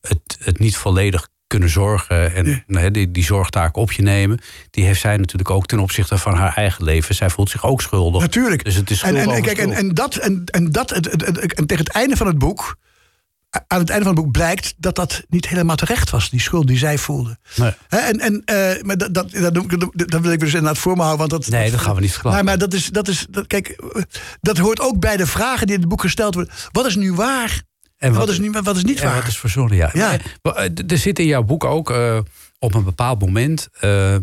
het, 0.00 0.36
het 0.38 0.58
niet 0.58 0.76
volledig 0.76 1.28
kunnen 1.46 1.68
zorgen 1.68 2.34
en 2.34 2.64
Ja. 2.66 2.78
hè, 2.80 2.90
die, 2.90 3.10
die 3.10 3.24
zorgtaak 3.24 3.76
op 3.76 3.92
je 3.92 4.02
nemen, 4.02 4.40
die 4.70 4.84
heeft 4.84 5.00
zij 5.00 5.16
natuurlijk 5.16 5.50
ook 5.50 5.66
ten 5.66 5.78
opzichte 5.78 6.18
van 6.18 6.34
haar 6.34 6.54
eigen 6.56 6.84
leven. 6.84 7.14
Zij 7.14 7.30
voelt 7.30 7.50
zich 7.50 7.64
ook 7.66 7.82
schuldig. 7.82 8.20
Natuurlijk. 8.20 8.64
Dus 8.64 8.74
het 8.74 8.90
is 8.90 9.02
en, 9.02 9.16
en, 9.16 9.42
kijk, 9.42 9.58
en, 9.58 9.72
en 9.72 9.88
dat, 9.94 10.14
en, 10.16 10.42
en, 10.44 10.70
dat 10.72 10.90
het, 10.90 11.04
het- 11.10 11.26
het- 11.26 11.54
en 11.54 11.66
tegen 11.66 11.84
het 11.84 11.94
einde 11.94 12.16
van 12.16 12.26
het 12.26 12.38
boek, 12.38 12.76
aan 13.66 13.78
het 13.78 13.90
einde 13.90 14.04
van 14.04 14.14
het 14.14 14.22
boek 14.24 14.32
blijkt 14.32 14.74
dat 14.76 14.94
dat 14.96 15.22
niet 15.28 15.48
helemaal 15.48 15.76
terecht 15.76 16.10
was, 16.10 16.30
die 16.30 16.40
schuld 16.40 16.66
die 16.66 16.78
zij 16.78 16.98
voelde. 16.98 17.38
Nee. 17.56 17.72
En, 17.88 18.20
en, 18.20 18.42
eh, 18.44 18.82
maar 18.82 18.96
dat, 18.96 19.14
dat, 19.14 19.30
dat, 19.92 20.20
wil 20.22 20.32
ik 20.32 20.40
dus 20.40 20.54
inderdaad 20.54 20.78
voor 20.78 20.96
me 20.96 21.02
houden. 21.02 21.28
Want 21.28 21.42
dat, 21.42 21.52
Nee, 21.52 21.70
dat 21.70 21.80
gaan 21.80 21.94
we 21.94 22.00
niet 22.00 22.12
verklappen. 22.12 22.44
Maar, 22.44 22.58
maar 22.58 22.68
dat 22.68 22.78
is, 22.78 22.88
dat 22.88 23.08
is 23.08 23.26
dat, 23.30 23.46
kijk, 23.46 23.68
eh, 23.68 24.02
dat 24.40 24.58
hoort 24.58 24.80
ook 24.80 25.00
bij 25.00 25.16
de 25.16 25.26
vragen 25.26 25.66
die 25.66 25.74
in 25.74 25.80
het 25.80 25.90
boek 25.90 26.00
gesteld 26.00 26.34
worden. 26.34 26.52
Wat 26.72 26.86
is 26.86 26.96
nu 26.96 27.12
waar 27.12 27.62
En 27.96 28.12
wat, 28.12 28.28
is 28.28 28.38
niet, 28.38 28.60
wat 28.60 28.76
is 28.76 28.84
niet 28.84 29.00
waar? 29.00 29.14
wat 29.14 29.26
is 29.26 29.38
verzonnen, 29.38 29.76
ja. 29.76 29.90
Ja. 29.92 30.16
Maar, 30.42 30.54
eh, 30.54 30.70
Er 30.90 30.98
zit 30.98 31.18
in 31.18 31.26
jouw 31.26 31.42
boek 31.42 31.64
ook 31.64 31.90
eh, 31.90 32.18
op 32.58 32.74
een 32.74 32.84
bepaald 32.84 33.20
moment... 33.20 33.68
eh, 33.80 34.16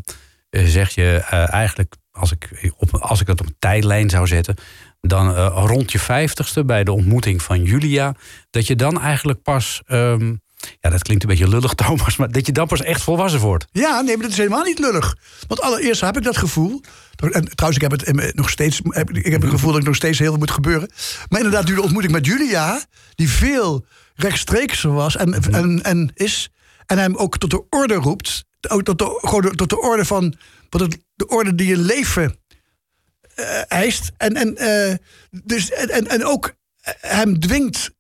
zeg 0.50 0.90
je 0.90 1.18
eigenlijk, 1.50 1.96
als 2.12 2.32
ik, 2.32 2.74
op, 2.78 2.96
als 2.96 3.22
ik 3.22 3.28
dat 3.28 3.40
op 3.42 3.46
een 3.46 3.56
tijdlijn 3.60 4.10
zou 4.10 4.28
zetten... 4.28 4.56
dan 5.02 5.36
rond 5.48 5.92
je 5.92 6.00
vijftigste 6.00 6.66
bij 6.66 6.84
de 6.84 6.92
ontmoeting 6.92 7.42
van 7.42 7.64
Julia... 7.64 8.16
dat 8.50 8.68
je 8.68 8.76
dan 8.76 9.02
eigenlijk 9.02 9.42
pas... 9.42 9.82
ehm, 9.86 10.34
ja, 10.80 10.90
dat 10.90 11.02
klinkt 11.02 11.24
een 11.24 11.30
beetje 11.30 11.48
lullig, 11.48 11.74
Thomas... 11.86 12.16
maar 12.16 12.32
dat 12.32 12.46
je 12.46 12.52
dan 12.52 12.68
pas 12.68 12.82
echt 12.82 13.02
volwassen 13.02 13.40
wordt. 13.40 13.66
Ja, 13.72 14.02
nee, 14.02 14.14
maar 14.14 14.24
dat 14.24 14.32
is 14.32 14.38
helemaal 14.38 14.64
niet 14.64 14.80
lullig. 14.80 15.16
Want 15.48 15.62
allereerst 15.62 16.02
heb 16.02 16.18
ik 16.18 16.24
dat 16.24 16.38
gevoel. 16.38 16.82
En 17.16 17.56
trouwens, 17.56 17.84
ik 17.84 17.90
heb 17.90 17.92
het 17.92 18.04
eh, 18.04 18.34
nog 18.34 18.50
steeds. 18.50 18.82
Ik 19.12 19.32
heb 19.32 19.42
het 19.42 19.50
gevoel 19.50 19.72
dat 19.72 19.82
er 19.82 19.88
nog 19.88 19.96
steeds 19.96 20.20
heel 20.20 20.30
veel 20.30 20.38
moet 20.38 20.52
gebeuren. 20.52 20.92
Maar 21.30 21.40
inderdaad, 21.40 21.68
nu 21.68 21.76
de 21.76 21.82
ontmoeting 21.82 22.14
met 22.14 22.26
Julia, 22.26 22.82
die 23.16 23.30
veel 23.30 23.86
rechtstreekser 24.16 24.94
was 24.94 25.16
en, 25.16 25.34
en, 25.34 25.84
en 25.84 26.12
is. 26.14 26.50
En 26.86 26.98
hem 26.98 27.16
ook 27.16 27.38
tot 27.38 27.50
de 27.50 27.64
orde 27.70 27.94
roept. 27.94 28.44
Ook 28.70 28.84
tot 28.84 29.00
de, 29.00 29.18
gewoon 29.22 29.56
tot 29.56 29.70
de 29.70 29.82
orde 29.82 30.06
van. 30.06 30.36
Wat 30.70 30.82
het, 30.82 30.98
de 31.16 31.28
orde 31.28 31.56
die 31.56 31.68
je 31.68 31.78
leven 31.78 32.40
eh, 33.36 33.72
eist. 33.72 34.12
En, 34.18 34.36
en, 34.36 34.58
eh, 34.58 34.96
dus, 35.44 35.72
en, 35.72 36.08
en, 36.08 36.26
ook 36.26 36.54
hem 37.00 37.40
dwingt 37.40 37.92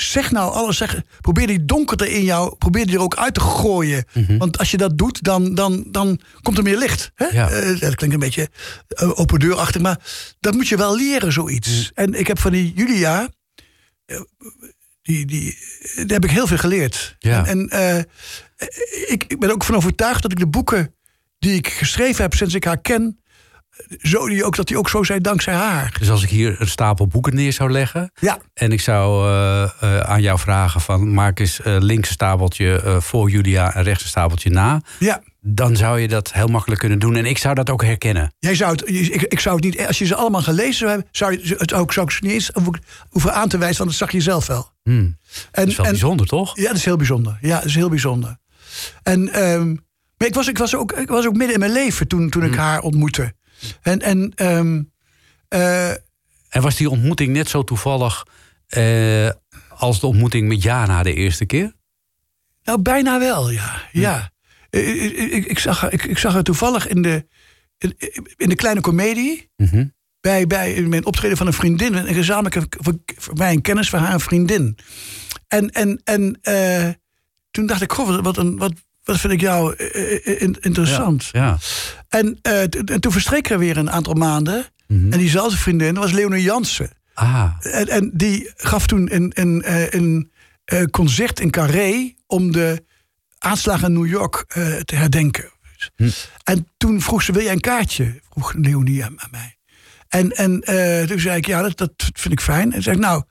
zeg 0.00 0.30
nou 0.30 0.52
alles, 0.52 0.76
zeg, 0.76 1.02
probeer 1.20 1.46
die 1.46 1.64
donkerte 1.64 2.12
in 2.12 2.24
jou, 2.24 2.56
probeer 2.56 2.86
die 2.86 2.94
er 2.94 3.02
ook 3.02 3.16
uit 3.16 3.34
te 3.34 3.40
gooien. 3.40 4.04
Want 4.38 4.58
als 4.58 4.70
je 4.70 4.76
dat 4.76 4.98
doet, 4.98 5.22
dan, 5.22 5.54
dan, 5.54 5.84
dan 5.90 6.20
komt 6.42 6.58
er 6.58 6.62
meer 6.62 6.78
licht. 6.78 7.10
Hè? 7.14 7.26
Ja. 7.26 7.50
Eh, 7.50 7.80
dat 7.80 7.94
klinkt 7.94 8.14
een 8.14 8.20
beetje 8.20 8.48
eh, 8.88 9.18
open 9.18 9.38
deurachtig, 9.38 9.82
maar 9.82 9.98
dat 10.40 10.54
moet 10.54 10.68
je 10.68 10.76
wel 10.76 10.96
leren, 10.96 11.32
zoiets. 11.32 11.90
En 11.94 12.14
ik 12.14 12.26
heb 12.26 12.38
van 12.38 12.52
die 12.52 12.72
Julia, 12.74 13.28
eh, 14.04 14.20
die, 15.02 15.26
die, 15.26 15.58
daar 15.94 16.06
heb 16.06 16.24
ik 16.24 16.30
heel 16.30 16.46
veel 16.46 16.58
geleerd. 16.58 17.16
Ja. 17.18 17.46
En, 17.46 17.68
en 17.68 18.08
ik, 19.06 19.24
ik 19.28 19.38
ben 19.38 19.50
ook 19.50 19.64
van 19.64 19.74
overtuigd 19.74 20.22
dat 20.22 20.32
ik 20.32 20.38
de 20.38 20.48
boeken 20.48 20.94
die 21.38 21.54
ik 21.54 21.68
geschreven 21.68 22.22
heb 22.22 22.34
sinds 22.34 22.54
ik 22.54 22.64
haar 22.64 22.80
ken, 22.80 23.20
zo 24.00 24.26
die 24.28 24.44
ook, 24.44 24.56
dat 24.56 24.66
die 24.66 24.78
ook 24.78 24.88
zo 24.88 25.02
zijn 25.02 25.22
dankzij 25.22 25.54
haar. 25.54 25.96
Dus 25.98 26.10
als 26.10 26.22
ik 26.22 26.28
hier 26.30 26.56
een 26.60 26.68
stapel 26.68 27.06
boeken 27.06 27.34
neer 27.34 27.52
zou 27.52 27.70
leggen... 27.70 28.10
Ja, 28.20 28.38
En 28.54 28.72
ik 28.72 28.80
zou 28.80 29.28
eh, 29.28 29.62
eh, 29.62 30.00
aan 30.00 30.22
jou 30.22 30.38
vragen 30.38 30.80
van 30.80 31.14
maak 31.14 31.38
eens 31.40 31.60
eh, 31.60 31.76
links 31.78 32.08
een 32.08 32.14
stapeltje 32.14 32.96
voor 33.00 33.30
Julia 33.30 33.74
en 33.74 33.82
rechts 33.82 34.02
een 34.02 34.08
stapeltje 34.08 34.50
na. 34.50 34.80
ja. 34.98 35.22
Dan 35.40 35.76
zou 35.76 36.00
je 36.00 36.08
dat 36.08 36.32
heel 36.32 36.46
makkelijk 36.46 36.80
kunnen 36.80 36.98
doen. 36.98 37.16
En 37.16 37.24
ik 37.26 37.38
zou 37.38 37.54
dat 37.54 37.70
ook 37.70 37.82
herkennen. 37.84 38.32
Jij 38.38 38.54
zou 38.54 38.70
het, 38.72 38.88
ik, 38.88 39.22
ik 39.22 39.40
zou 39.40 39.54
het 39.54 39.64
niet, 39.64 39.86
als 39.86 39.98
je 39.98 40.04
ze 40.04 40.14
allemaal 40.14 40.42
gelezen 40.42 40.74
zou 40.74 40.90
hebben, 40.90 41.08
zou 41.12 41.32
je 41.42 41.54
het 41.58 41.72
ook, 41.72 41.92
zou 41.92 42.06
ik 42.06 42.12
ze 42.12 42.18
niet 42.22 42.32
eens 42.32 42.50
hoeven- 43.10 43.34
aan 43.34 43.48
te 43.48 43.58
wijzen, 43.58 43.78
want 43.78 43.90
dat 43.90 43.98
zag 43.98 44.10
je 44.12 44.20
zelf 44.20 44.46
wel. 44.46 44.70
Hmm. 44.82 44.94
En, 44.98 45.16
Dat 45.50 45.66
is 45.66 45.76
wel 45.76 45.84
en- 45.86 45.90
bijzonder, 45.92 46.26
toch? 46.26 46.56
Ja, 46.56 46.66
dat 46.66 46.76
is 46.76 46.84
heel 46.84 46.96
bijzonder. 46.96 47.38
Ja, 47.40 47.56
dat 47.56 47.64
is 47.64 47.74
heel 47.74 47.88
bijzonder. 47.88 48.36
En 49.02 49.32
ehm, 49.32 49.68
maar 50.16 50.28
ik 50.28 50.34
was, 50.34 50.48
ik, 50.48 50.58
was 50.58 50.74
ook, 50.74 50.92
ik 50.92 51.08
was 51.08 51.26
ook 51.26 51.36
midden 51.36 51.52
in 51.54 51.60
mijn 51.60 51.72
leven 51.72 52.08
toen, 52.08 52.30
toen 52.30 52.42
ik 52.44 52.50
Hmm. 52.50 52.58
haar 52.58 52.80
ontmoette. 52.80 53.32
En, 53.82 54.00
en 54.00 54.32
ehm, 54.34 54.82
eh, 55.48 55.90
En 56.48 56.62
was 56.62 56.76
die 56.76 56.90
ontmoeting 56.90 57.32
net 57.32 57.48
zo 57.48 57.64
toevallig 57.64 58.26
eh, 58.66 59.30
als 59.68 60.00
de 60.00 60.06
ontmoeting 60.06 60.48
met 60.48 60.62
Jana 60.62 61.02
de 61.02 61.14
eerste 61.14 61.44
keer? 61.46 61.76
nou, 62.62 62.82
bijna 62.82 63.18
wel, 63.18 63.50
ja. 63.50 63.82
ja. 63.92 64.30
Ik, 64.70 64.86
ik, 64.86 65.32
ik, 65.32 65.44
ik 65.46 65.58
zag, 65.58 65.80
haar- 65.80 65.92
ik, 65.92 66.04
ik 66.04 66.18
zag 66.18 66.32
haar 66.32 66.42
toevallig 66.42 66.88
in 66.88 67.02
de, 67.02 67.26
in, 67.78 67.94
in 68.36 68.48
de 68.48 68.54
kleine 68.54 68.80
komedie. 68.80 69.50
Mhm. 69.56 69.86
bij, 70.20 70.46
bij 70.46 70.82
mijn 70.82 71.06
optreden 71.06 71.36
van 71.36 71.46
een 71.46 71.52
vriendin. 71.52 71.94
Een 71.94 72.14
gezamenlijke, 72.14 72.66
voor, 72.78 72.94
voor 73.04 73.36
mij 73.36 73.52
een 73.52 73.60
kennis 73.62 73.88
van 73.90 74.00
haar 74.00 74.12
een 74.12 74.20
vriendin. 74.20 74.78
En, 75.48 75.70
en, 75.70 76.00
en 76.04 76.38
eh, 76.42 76.88
toen 77.50 77.66
dacht 77.66 77.82
ik, 77.82 77.92
goh, 77.92 78.06
wat, 78.06 78.20
wat, 78.20 78.36
een, 78.36 78.56
wat, 78.56 78.72
wat 79.08 79.20
vind 79.20 79.32
ik 79.32 79.40
jou 79.40 79.74
eh, 79.76 79.86
eh, 80.26 80.42
in- 80.42 80.56
interessant. 80.60 81.28
Ja. 81.32 81.58
En, 82.08 82.38
eh, 82.42 82.62
t- 82.62 82.90
en 82.90 83.00
toen 83.00 83.12
verstreken 83.12 83.52
er 83.52 83.58
weer 83.58 83.76
een 83.76 83.90
aantal 83.90 84.14
maanden. 84.14 84.66
Mhm. 84.86 85.12
En 85.12 85.18
diezelfde 85.18 85.56
vriendin 85.58 85.94
was 85.94 86.12
Leonie 86.12 86.42
Jansen. 86.42 86.90
Ah, 87.14 87.50
En, 87.60 87.88
en 87.88 88.10
die 88.14 88.50
gaf 88.56 88.86
toen 88.86 89.14
een, 89.14 89.32
een, 89.34 89.62
eh, 89.62 89.90
een 89.90 90.30
eh, 90.64 90.82
concert 90.84 91.40
in 91.40 91.50
Carré... 91.50 92.14
om 92.26 92.52
de 92.52 92.84
aanslagen 93.38 93.86
in 93.88 93.92
New 93.92 94.06
York 94.10 94.44
eh, 94.48 94.76
te 94.76 94.94
herdenken. 94.96 95.50
Hm. 95.96 96.08
En 96.44 96.68
toen 96.76 97.00
vroeg 97.00 97.22
ze, 97.22 97.32
wil 97.32 97.42
jij 97.42 97.52
een 97.52 97.60
kaartje? 97.60 98.20
Vroeg 98.30 98.54
Leonie 98.54 99.04
aan 99.04 99.20
aan 99.20 99.28
mij. 99.30 99.56
En, 100.08 100.32
en 100.36 100.60
eh, 100.62 101.06
toen 101.06 101.20
zei 101.20 101.36
ik, 101.36 101.46
ja, 101.46 101.62
dat, 101.62 101.76
dat 101.78 101.92
vind 102.12 102.32
ik 102.32 102.40
fijn. 102.40 102.72
En 102.72 102.82
zei 102.82 102.96
ik, 102.96 103.02
nou... 103.02 103.22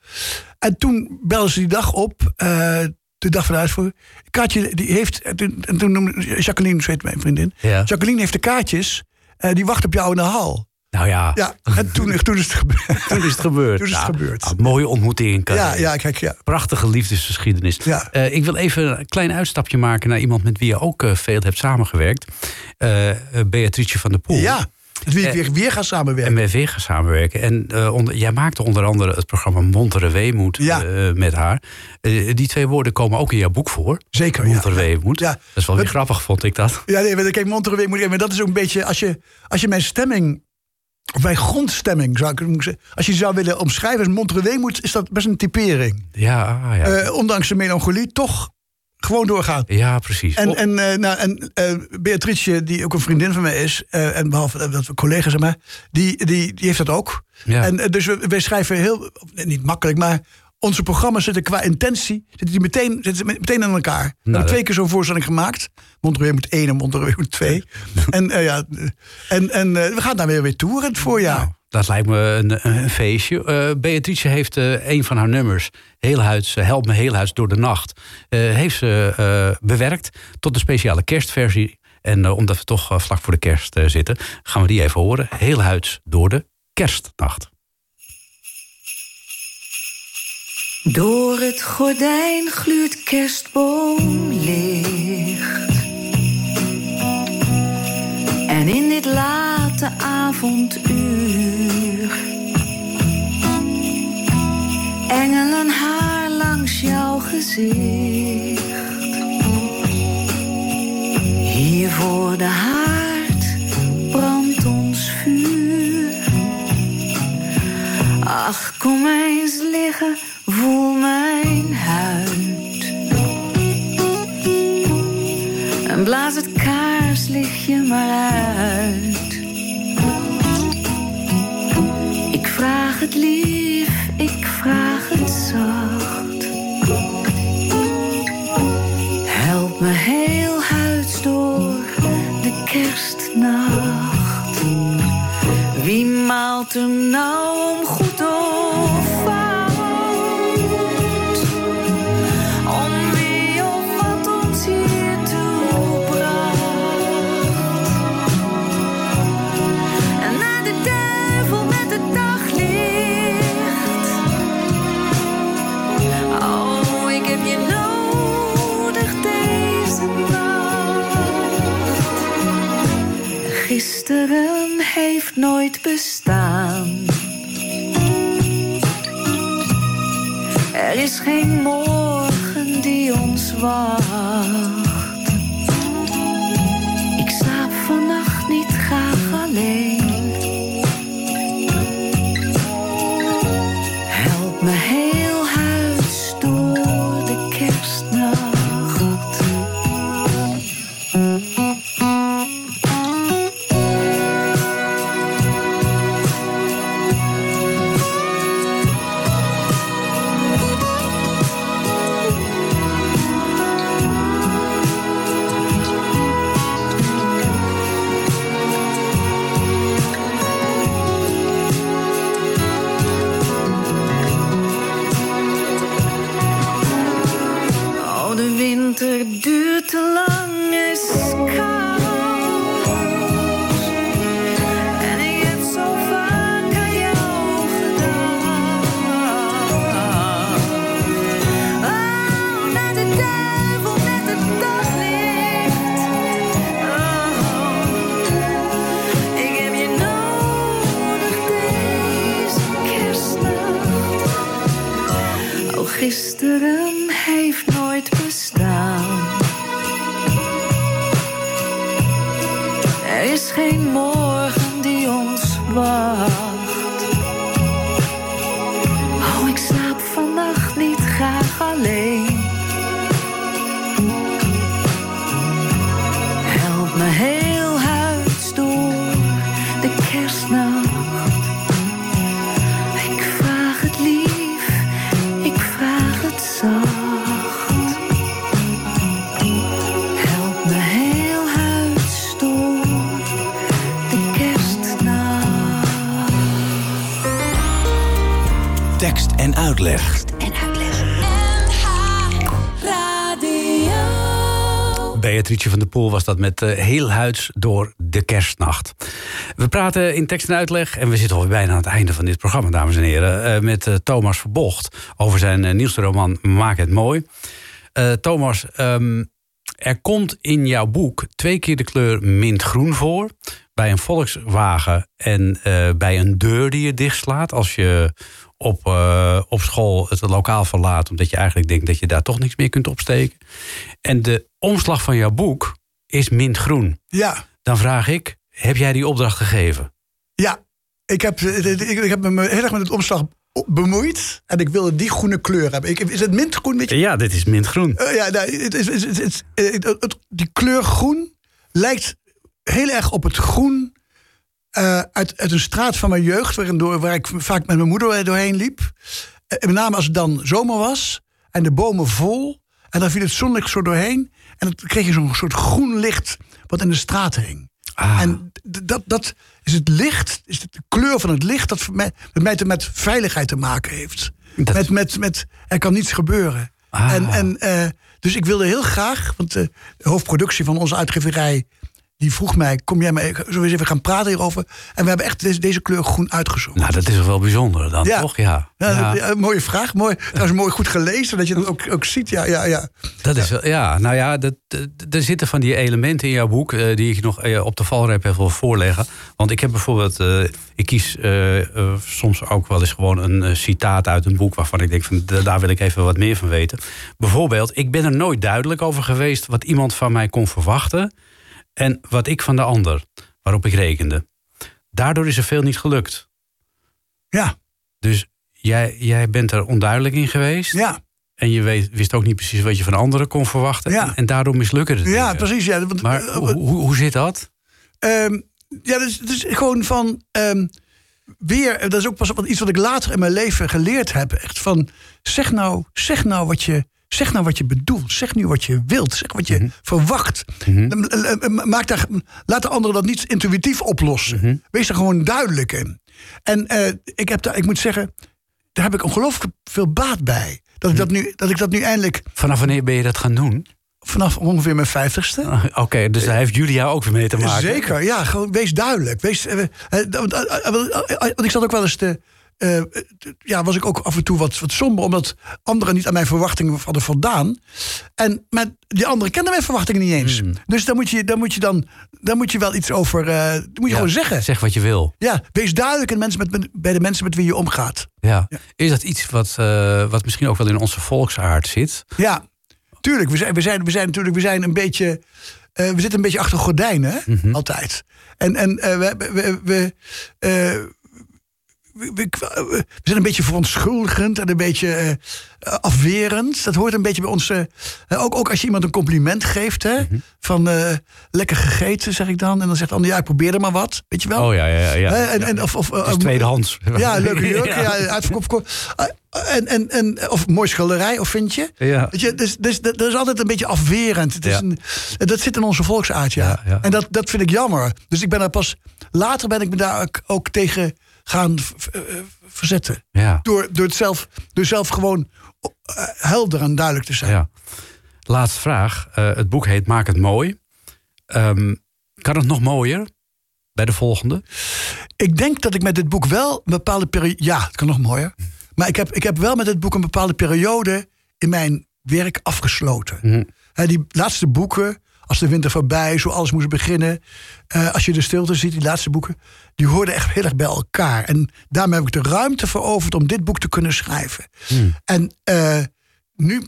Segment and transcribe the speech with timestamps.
[0.59, 2.83] En toen belde ze die dag op, eh,
[3.17, 3.95] de dag van de uitvoering.
[4.29, 5.21] Kaartje, die heeft...
[5.21, 7.53] En toen, en toen noemde Jacqueline, zo heet mijn vriendin.
[7.59, 7.83] Ja.
[7.85, 9.03] Jacqueline heeft de kaartjes,
[9.37, 10.67] eh, die wacht op jou in de hal.
[10.89, 13.07] nou ja, Ja, en toen, toen is het gebeurd.
[13.07, 13.77] toen is het gebeurd.
[13.81, 14.53] Toen is het Nou, gebeurd.
[14.61, 15.55] mooie ontmoeting in.
[15.55, 16.35] Ja, ja, kijk, ja.
[16.43, 17.77] Prachtige liefdesgeschiedenis.
[17.83, 18.07] Ja.
[18.11, 21.15] Eh, ik wil even een klein uitstapje maken naar iemand met wie je ook eh,
[21.15, 22.25] veel hebt samengewerkt.
[23.47, 24.37] Beatrice van der Poel.
[24.37, 24.65] Ja,
[25.05, 26.33] ik Eh, weer, weer ga En samenwerken.
[26.33, 27.41] met weer gaan samenwerken.
[27.41, 30.83] En eh, onder, jij maakte onder andere het programma Montere Weemoed Ja.
[30.83, 31.61] eh, met haar.
[32.33, 34.01] Die twee woorden komen ook in jouw boek voor.
[34.09, 34.53] Zeker, ja.
[34.53, 35.19] Montere Weemoed.
[35.19, 35.31] Ja.
[35.31, 36.83] Dat is wel weer grappig, vond ik dat.
[36.85, 39.61] Ja, nee, kijk, Monterey moet ik maar dat is ook een beetje als je, als
[39.61, 40.43] je mijn stemming,
[41.15, 44.91] of mijn grondstemming zou ik zeggen, als je zou willen omschrijven als Monterey moet, is
[44.91, 46.05] dat best een typering.
[46.11, 47.11] Ja, ah, ja.
[47.11, 48.49] Ondanks de melancholie, toch
[48.97, 49.63] gewoon doorgaan.
[49.67, 50.35] ja precies.
[50.35, 54.17] En, en, eh, nou, en eh, Beatrice, die ook een vriendin van mij is, eh,
[54.17, 55.55] en behalve dat- we collega's zijn, maar
[55.91, 57.23] die, die, die heeft dat ook.
[57.45, 57.63] Ja.
[57.63, 60.19] En dus we, wij schrijven heel, niet makkelijk, maar
[60.59, 64.03] onze programma's zitten qua intentie, zitten die meteen, zitten meteen aan elkaar.
[64.03, 65.69] we hebben Nou, twee keer zo'n voorstelling gemaakt.
[66.01, 67.63] Monterey moet één en Monterey moet twee.
[68.09, 68.63] en ja,
[69.29, 71.37] en, en we gaan daar weer weer toe in het voorjaar.
[71.37, 73.43] Nou, dat lijkt me een, feestje.
[73.43, 77.55] Eh, Beatrice heeft eh, een van haar nummers, Heelhuids, eh, Help me Heelhuids door de
[77.55, 80.09] nacht, heeft ze bewerkt
[80.39, 81.79] tot een speciale kerstversie.
[82.01, 85.27] En omdat we toch vlak voor de kerst zitten, gaan we die even horen.
[85.35, 87.49] Heelhuids door de kerstnacht.
[90.83, 95.67] Door het gordijn gluurt kerstboomlicht.
[98.47, 99.05] En in dit
[99.81, 100.85] late avonduur.
[105.07, 108.61] Engelen haar langs jouw gezicht.
[111.53, 113.57] Hier voor de haard
[114.11, 116.15] brandt ons vuur.
[118.23, 120.17] Ach, kom eens liggen,
[305.37, 308.93] Beatrice van der Poel was dat met eh, heel huids door de kerstnacht.
[309.55, 312.25] We praten in tekst en uitleg, en we zitten alweer bijna aan het einde van
[312.25, 316.77] dit programma, dames en heren, eh, met eh, Thomas Verbocht over zijn nieuwste roman Maak
[316.77, 317.25] het mooi.
[318.21, 319.23] Thomas, ehm,
[319.75, 323.29] er komt in jouw boek twee keer de kleur mintgroen voor.
[323.77, 327.53] Bij een Volkswagen en eh, bij een deur die je dichtslaat.
[327.53, 328.13] Als je
[328.57, 331.09] op, eh, op school het lokaal verlaat.
[331.09, 333.37] Omdat je eigenlijk denkt dat je daar toch niks meer kunt opsteken.
[334.01, 335.75] En de omslag van jouw boek
[336.05, 336.99] is mintgroen.
[337.07, 339.93] Ja, Dan vraag ik, heb jij die opdracht gegeven?
[340.35, 340.65] ja.
[341.05, 343.23] Ik heb, ik, ik heb me heel erg met het omslag
[343.65, 344.41] bemoeid.
[344.45, 345.89] En ik wilde die groene kleur hebben.
[345.89, 346.77] Ik, is het mintgroen?
[346.77, 346.97] Weet je?
[346.97, 347.95] Ja, dit is mintgroen.
[347.97, 351.33] Eh, ja, nou, het, is- eh, het- die kleur groen
[351.71, 352.15] lijkt
[352.69, 353.95] heel erg op het groen
[354.69, 357.89] eh, uit, uit een straat van mijn jeugd, waarin door, waar ik vaak met mijn
[357.89, 358.91] moeder doorheen liep.
[359.47, 362.61] Eh, met name als het dan zomer was en de bomen vol.
[362.89, 364.31] En dan viel het zonlicht zo doorheen.
[364.57, 366.37] En dan kreeg je zo'n soort groen licht
[366.67, 367.69] wat in de straat hing.
[367.93, 368.21] Ah.
[368.21, 372.55] En dat, dat is het licht, is de kleur van het licht dat met mij
[372.55, 374.31] te, met veiligheid te maken heeft.
[374.55, 376.71] Dat- Met, met, met, er kan niets gebeuren.
[376.89, 377.13] Ah.
[377.13, 377.87] En, en, eh,
[378.19, 379.69] dus ik wilde heel graag, want de
[380.01, 381.67] hoofdproductie van onze uitgeverij...
[382.17, 384.63] die vroeg mij, kom jij maar, zullen we eens even gaan praten hierover?
[384.95, 386.77] En we hebben echt deze, deze kleur groen uitgezocht.
[386.77, 388.19] Nou, dat is toch wel bijzonder dan, Ja.
[388.19, 388.37] toch?
[388.37, 388.69] Ja.
[388.77, 389.93] Ja, dat- mooie vraag.
[389.93, 392.29] Mooi, trouwens mooi goed gelezen, dat je dat ook, ook ziet.
[392.29, 392.87] Ja, ja, ja.
[393.21, 396.47] Dat is wel, ja, nou ja, dat, dat- er zitten van die elementen in jouw
[396.47, 399.05] boek eh, die ik nog eh, op de valreep even wil voorleggen.
[399.35, 400.43] Want ik heb bijvoorbeeld, eh,
[400.75, 401.17] ik kies
[402.05, 405.41] soms ook wel eens gewoon een citaat uit een boek waarvan ik denk van da-
[405.41, 406.79] daar wil ik even wat meer van weten.
[407.17, 411.13] Bijvoorbeeld, ik ben er nooit duidelijk over geweest wat iemand van mij kon verwachten
[411.77, 413.03] en wat ik van de ander,
[413.41, 414.27] waarop ik rekende.
[414.91, 416.29] Daardoor is er veel niet gelukt.
[417.29, 417.55] Ja,
[417.99, 420.73] Dus jij, jij bent er onduidelijk in geweest.
[420.73, 421.05] ja.
[421.35, 423.91] En je weet, wist ook niet precies wat je van anderen kon verwachten.
[423.91, 424.07] Ja.
[424.07, 425.05] En, en daardoor mislukken het.
[425.07, 425.35] ja dingen.
[425.35, 425.65] precies.
[425.65, 427.51] Ja, want, Maar eh, hoe, hoe, hoe zit dat?
[427.99, 428.39] Ehm,
[428.83, 430.21] ja, dus, dus gewoon van.
[430.31, 430.67] ehm,
[431.37, 434.31] weer, dat is ook pas wat, iets wat ik later in mijn leven geleerd heb.
[434.33, 434.89] Echt van.
[435.21, 436.85] Zeg nou, zeg nou wat je.
[437.07, 438.11] Zeg nou wat je bedoelt.
[438.11, 439.13] Zeg nu wat je wilt.
[439.13, 440.45] Zeg wat je verwacht.
[440.65, 442.05] Dan, eh, eh, Maak daar,
[442.45, 444.63] laat de anderen dat niet intuïtief oplossen.
[444.71, 445.99] Wees er gewoon duidelijk in.
[446.43, 448.13] En eh, ik, heb daar, ik moet zeggen,
[448.73, 450.61] daar heb ik ongelooflijk veel baat bij.
[450.77, 453.35] Dat ik dat nu, dat ik dat nu eindelijk Vanaf wanneer ben je dat gaan
[453.35, 453.65] doen?
[454.07, 455.43] vanaf ongeveer mijn vijftigste.
[455.43, 457.61] Ah, Oké, dus daar heeft Julia ook weer mee te maken.
[457.61, 458.23] Zeker, ja.
[458.23, 459.21] Gewoon, wees duidelijk.
[459.21, 459.67] Wees, eh, eh,
[461.19, 462.19] want ik zat ook wel eens te,
[462.57, 462.81] eh,
[463.37, 466.25] ja, was ik ook af en toe wat, wat somber, omdat anderen niet aan mijn
[466.25, 467.57] verwachtingen hadden voldaan.
[468.15, 470.39] En maar die anderen kenden mijn verwachtingen niet eens.
[470.39, 470.53] Hmm.
[470.65, 473.29] Dus daar moet je dan, moet je dan, daar moet je wel iets over.
[473.29, 474.43] eh dat moet je Ja, gewoon zeggen.
[474.43, 475.13] Zeg wat je wil.
[475.17, 478.07] Ja, wees duidelijk in mensen met, met- bij de mensen met wie je omgaat.
[478.19, 478.47] Ja.
[478.75, 482.05] Is dat iets wat, eh, wat misschien ook wel in onze volksaard zit?
[482.17, 482.45] Ja,
[483.01, 483.29] tuurlijk.
[483.29, 485.21] We zijn, we zijn, we zijn natuurlijk we zijn een beetje.
[485.73, 487.21] eh, we zitten een beetje achter gordijnen?
[487.25, 487.55] Mhm.
[487.55, 488.03] altijd.
[488.37, 489.93] En, en eh, we, we, we,
[490.39, 490.83] eh,
[491.97, 492.27] we, we-
[492.69, 494.93] we zijn een beetje verontschuldigend en een beetje
[495.59, 496.63] eh, afwerend.
[496.63, 497.49] Dat hoort een beetje bij ons.
[497.49, 497.59] eh,
[498.07, 499.95] ook, ook als je iemand een compliment geeft, hè?
[500.01, 500.17] Mhm.
[500.39, 500.93] Van eh,
[501.31, 502.61] lekker gegeten, zeg ik dan.
[502.61, 504.03] En dan zegt de ander, ja, ik probeer er maar wat.
[504.07, 504.47] Weet je wel?
[504.47, 505.11] Oh ja, ja, ja.
[505.27, 506.77] En, en, of, of, Het is eh, tweedehands.
[506.97, 507.65] ja, leuke jurk.
[507.65, 507.91] ja.
[508.07, 508.67] uitverkoop.
[508.95, 509.05] Eh,
[509.55, 511.71] En, en, en, of mooi schilderij, of vind je?
[511.75, 512.07] Ja.
[512.11, 514.33] Weet je, dus, dus, dat is altijd een beetje afwerend.
[514.33, 514.59] Het is Ja.
[514.59, 514.79] een,
[515.17, 516.47] dat zit in onze volksaard, ja.
[516.47, 516.79] Ja, ja.
[516.81, 517.91] En dat, dat vind ik jammer.
[518.07, 518.75] Dus ik ben daar pas...
[519.11, 522.01] Later ben ik me daar ook, ook tegen gaan v- eh,
[522.47, 523.03] verzetten.
[523.11, 523.39] Ja.
[523.41, 527.31] Door, door, het zelf, door zelf gewoon eh, helder en duidelijk te zijn.
[527.31, 527.49] ja.
[528.19, 529.07] Laatste vraag.
[529.13, 530.59] Eh, het boek heet Maak het mooi.
[531.25, 531.75] Ehm,
[532.21, 533.07] kan het nog mooier
[533.73, 534.43] bij de volgende?
[535.15, 537.43] Ik denk dat ik met dit boek wel een bepaalde periode...
[537.43, 538.33] Ja, het kan nog mooier.
[538.75, 541.09] Maar ik heb, ik heb wel met dit boek een bepaalde periode...
[541.37, 543.19] in mijn werk afgesloten.
[543.21, 543.43] Mhm.
[543.87, 547.19] Die laatste boeken, als de winter voorbij, zo alles moest beginnen.
[547.67, 549.35] eh, als je de stilte ziet, die laatste boeken,
[549.75, 551.23] die hoorden echt heel erg bij elkaar.
[551.23, 554.45] En daarmee heb ik de ruimte veroverd om dit boek te kunnen schrijven.
[555.05, 555.79] En eh,
[556.35, 556.61] nu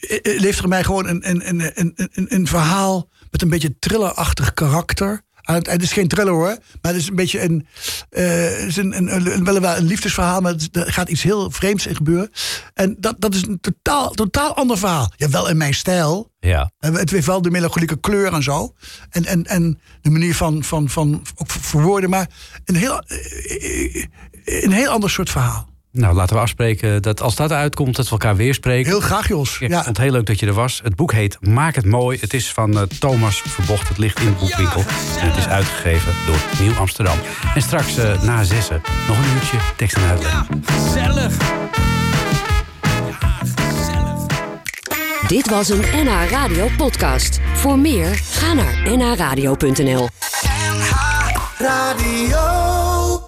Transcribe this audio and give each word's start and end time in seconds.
eh, 0.00 0.40
leeft 0.40 0.58
er 0.58 0.68
mij 0.68 0.84
gewoon 0.84 1.06
een, 1.08 1.30
een, 1.30 1.48
een, 1.48 1.70
een, 1.74 1.92
een, 2.12 2.34
een 2.34 2.46
verhaal 2.46 3.08
met 3.30 3.42
een 3.42 3.48
beetje 3.48 3.78
thrillerachtig 3.78 4.54
karakter. 4.54 5.22
Aan 5.46 5.54
het, 5.54 5.70
het 5.70 5.82
is 5.82 5.92
geen 5.92 6.08
thriller 6.08 6.32
hoor, 6.32 6.58
maar 6.82 6.92
het 6.92 6.96
is 7.00 7.08
een 7.08 7.14
beetje 7.14 7.42
een, 7.42 7.66
eh, 8.10 8.24
het 8.42 8.66
is 8.66 8.76
een, 8.76 8.96
een, 8.96 9.14
een, 9.36 9.44
wel 9.60 9.76
een 9.76 9.84
liefdesverhaal, 9.84 10.40
maar 10.40 10.52
het- 10.52 10.76
er 10.76 10.92
gaat 10.92 11.08
iets 11.08 11.22
heel 11.22 11.50
vreemds 11.50 11.86
in 11.86 11.96
gebeuren. 11.96 12.30
En 12.74 12.96
dat, 12.98 13.14
dat 13.18 13.34
is 13.34 13.42
een 13.42 13.60
totaal, 13.60 14.10
totaal 14.10 14.56
ander 14.56 14.78
verhaal. 14.78 15.12
Ja, 15.16 15.28
wel 15.28 15.48
in 15.48 15.56
mijn 15.56 15.74
stijl, 15.74 16.30
Ja. 16.40 16.70
en 16.78 16.94
Het 16.94 17.10
heeft 17.10 17.26
wel 17.26 17.42
de 17.42 17.50
melancholieke 17.50 18.00
kleur 18.00 18.32
en 18.32 18.42
zo. 18.42 18.74
En, 19.10 19.24
en, 19.24 19.44
en 19.44 19.80
de 20.00 20.10
manier 20.10 20.34
van, 20.34 20.64
van, 20.64 20.88
van 20.88 21.22
ook 21.36 21.50
verwoorden. 21.50 22.10
Maar 22.10 22.28
een 22.64 22.76
heel, 22.76 22.98
eh, 23.00 24.04
een 24.44 24.72
heel 24.72 24.90
ander 24.90 25.10
soort 25.10 25.30
verhaal. 25.30 25.72
Nou, 25.96 26.14
laten 26.14 26.36
we 26.36 26.42
afspreken 26.42 27.02
dat 27.02 27.20
als 27.22 27.34
dat 27.36 27.52
uitkomt, 27.52 27.96
dat 27.96 28.04
we 28.04 28.10
elkaar 28.10 28.36
weer 28.36 28.54
spreken. 28.54 28.90
Heel 28.90 29.00
graag, 29.00 29.28
Jos. 29.28 29.58
Ja, 29.58 29.64
ik 29.66 29.70
Ja. 29.72 29.76
vond 29.82 29.96
het 29.96 30.04
heel 30.06 30.12
leuk 30.12 30.26
dat 30.26 30.40
je 30.40 30.46
er 30.46 30.52
was. 30.52 30.80
Het 30.84 30.96
boek 30.96 31.12
heet 31.12 31.36
Maak 31.40 31.74
het 31.74 31.84
mooi. 31.84 32.18
Het 32.20 32.34
is 32.34 32.52
van 32.52 32.76
eh, 32.78 32.82
Thomas 32.98 33.42
Verbocht. 33.46 33.88
Het 33.88 33.98
ligt 33.98 34.18
in 34.20 34.24
de 34.26 34.32
boekwinkel. 34.32 34.80
En 35.20 35.26
het 35.28 35.36
is 35.36 35.46
uitgegeven 35.48 36.12
door 36.26 36.36
Nieuw 36.60 36.74
Amsterdam. 36.74 37.18
En 37.54 37.62
straks 37.62 37.96
eh, 37.96 38.22
na 38.22 38.44
zessen 38.44 38.82
nog 39.08 39.16
een 39.18 39.34
uurtje 39.34 39.56
tekst 39.76 39.96
en 39.96 40.02
uitleg. 40.08 40.46
Dit 45.26 45.50
was 45.50 45.68
een 45.68 45.84
NH 46.04 46.30
Radio 46.30 46.68
podcast. 46.76 47.40
Voor 47.54 47.78
meer, 47.78 48.14
ga 48.14 48.52
naar 48.52 48.96
nhradio.nl. 48.96 50.08
Radio. 51.58 52.73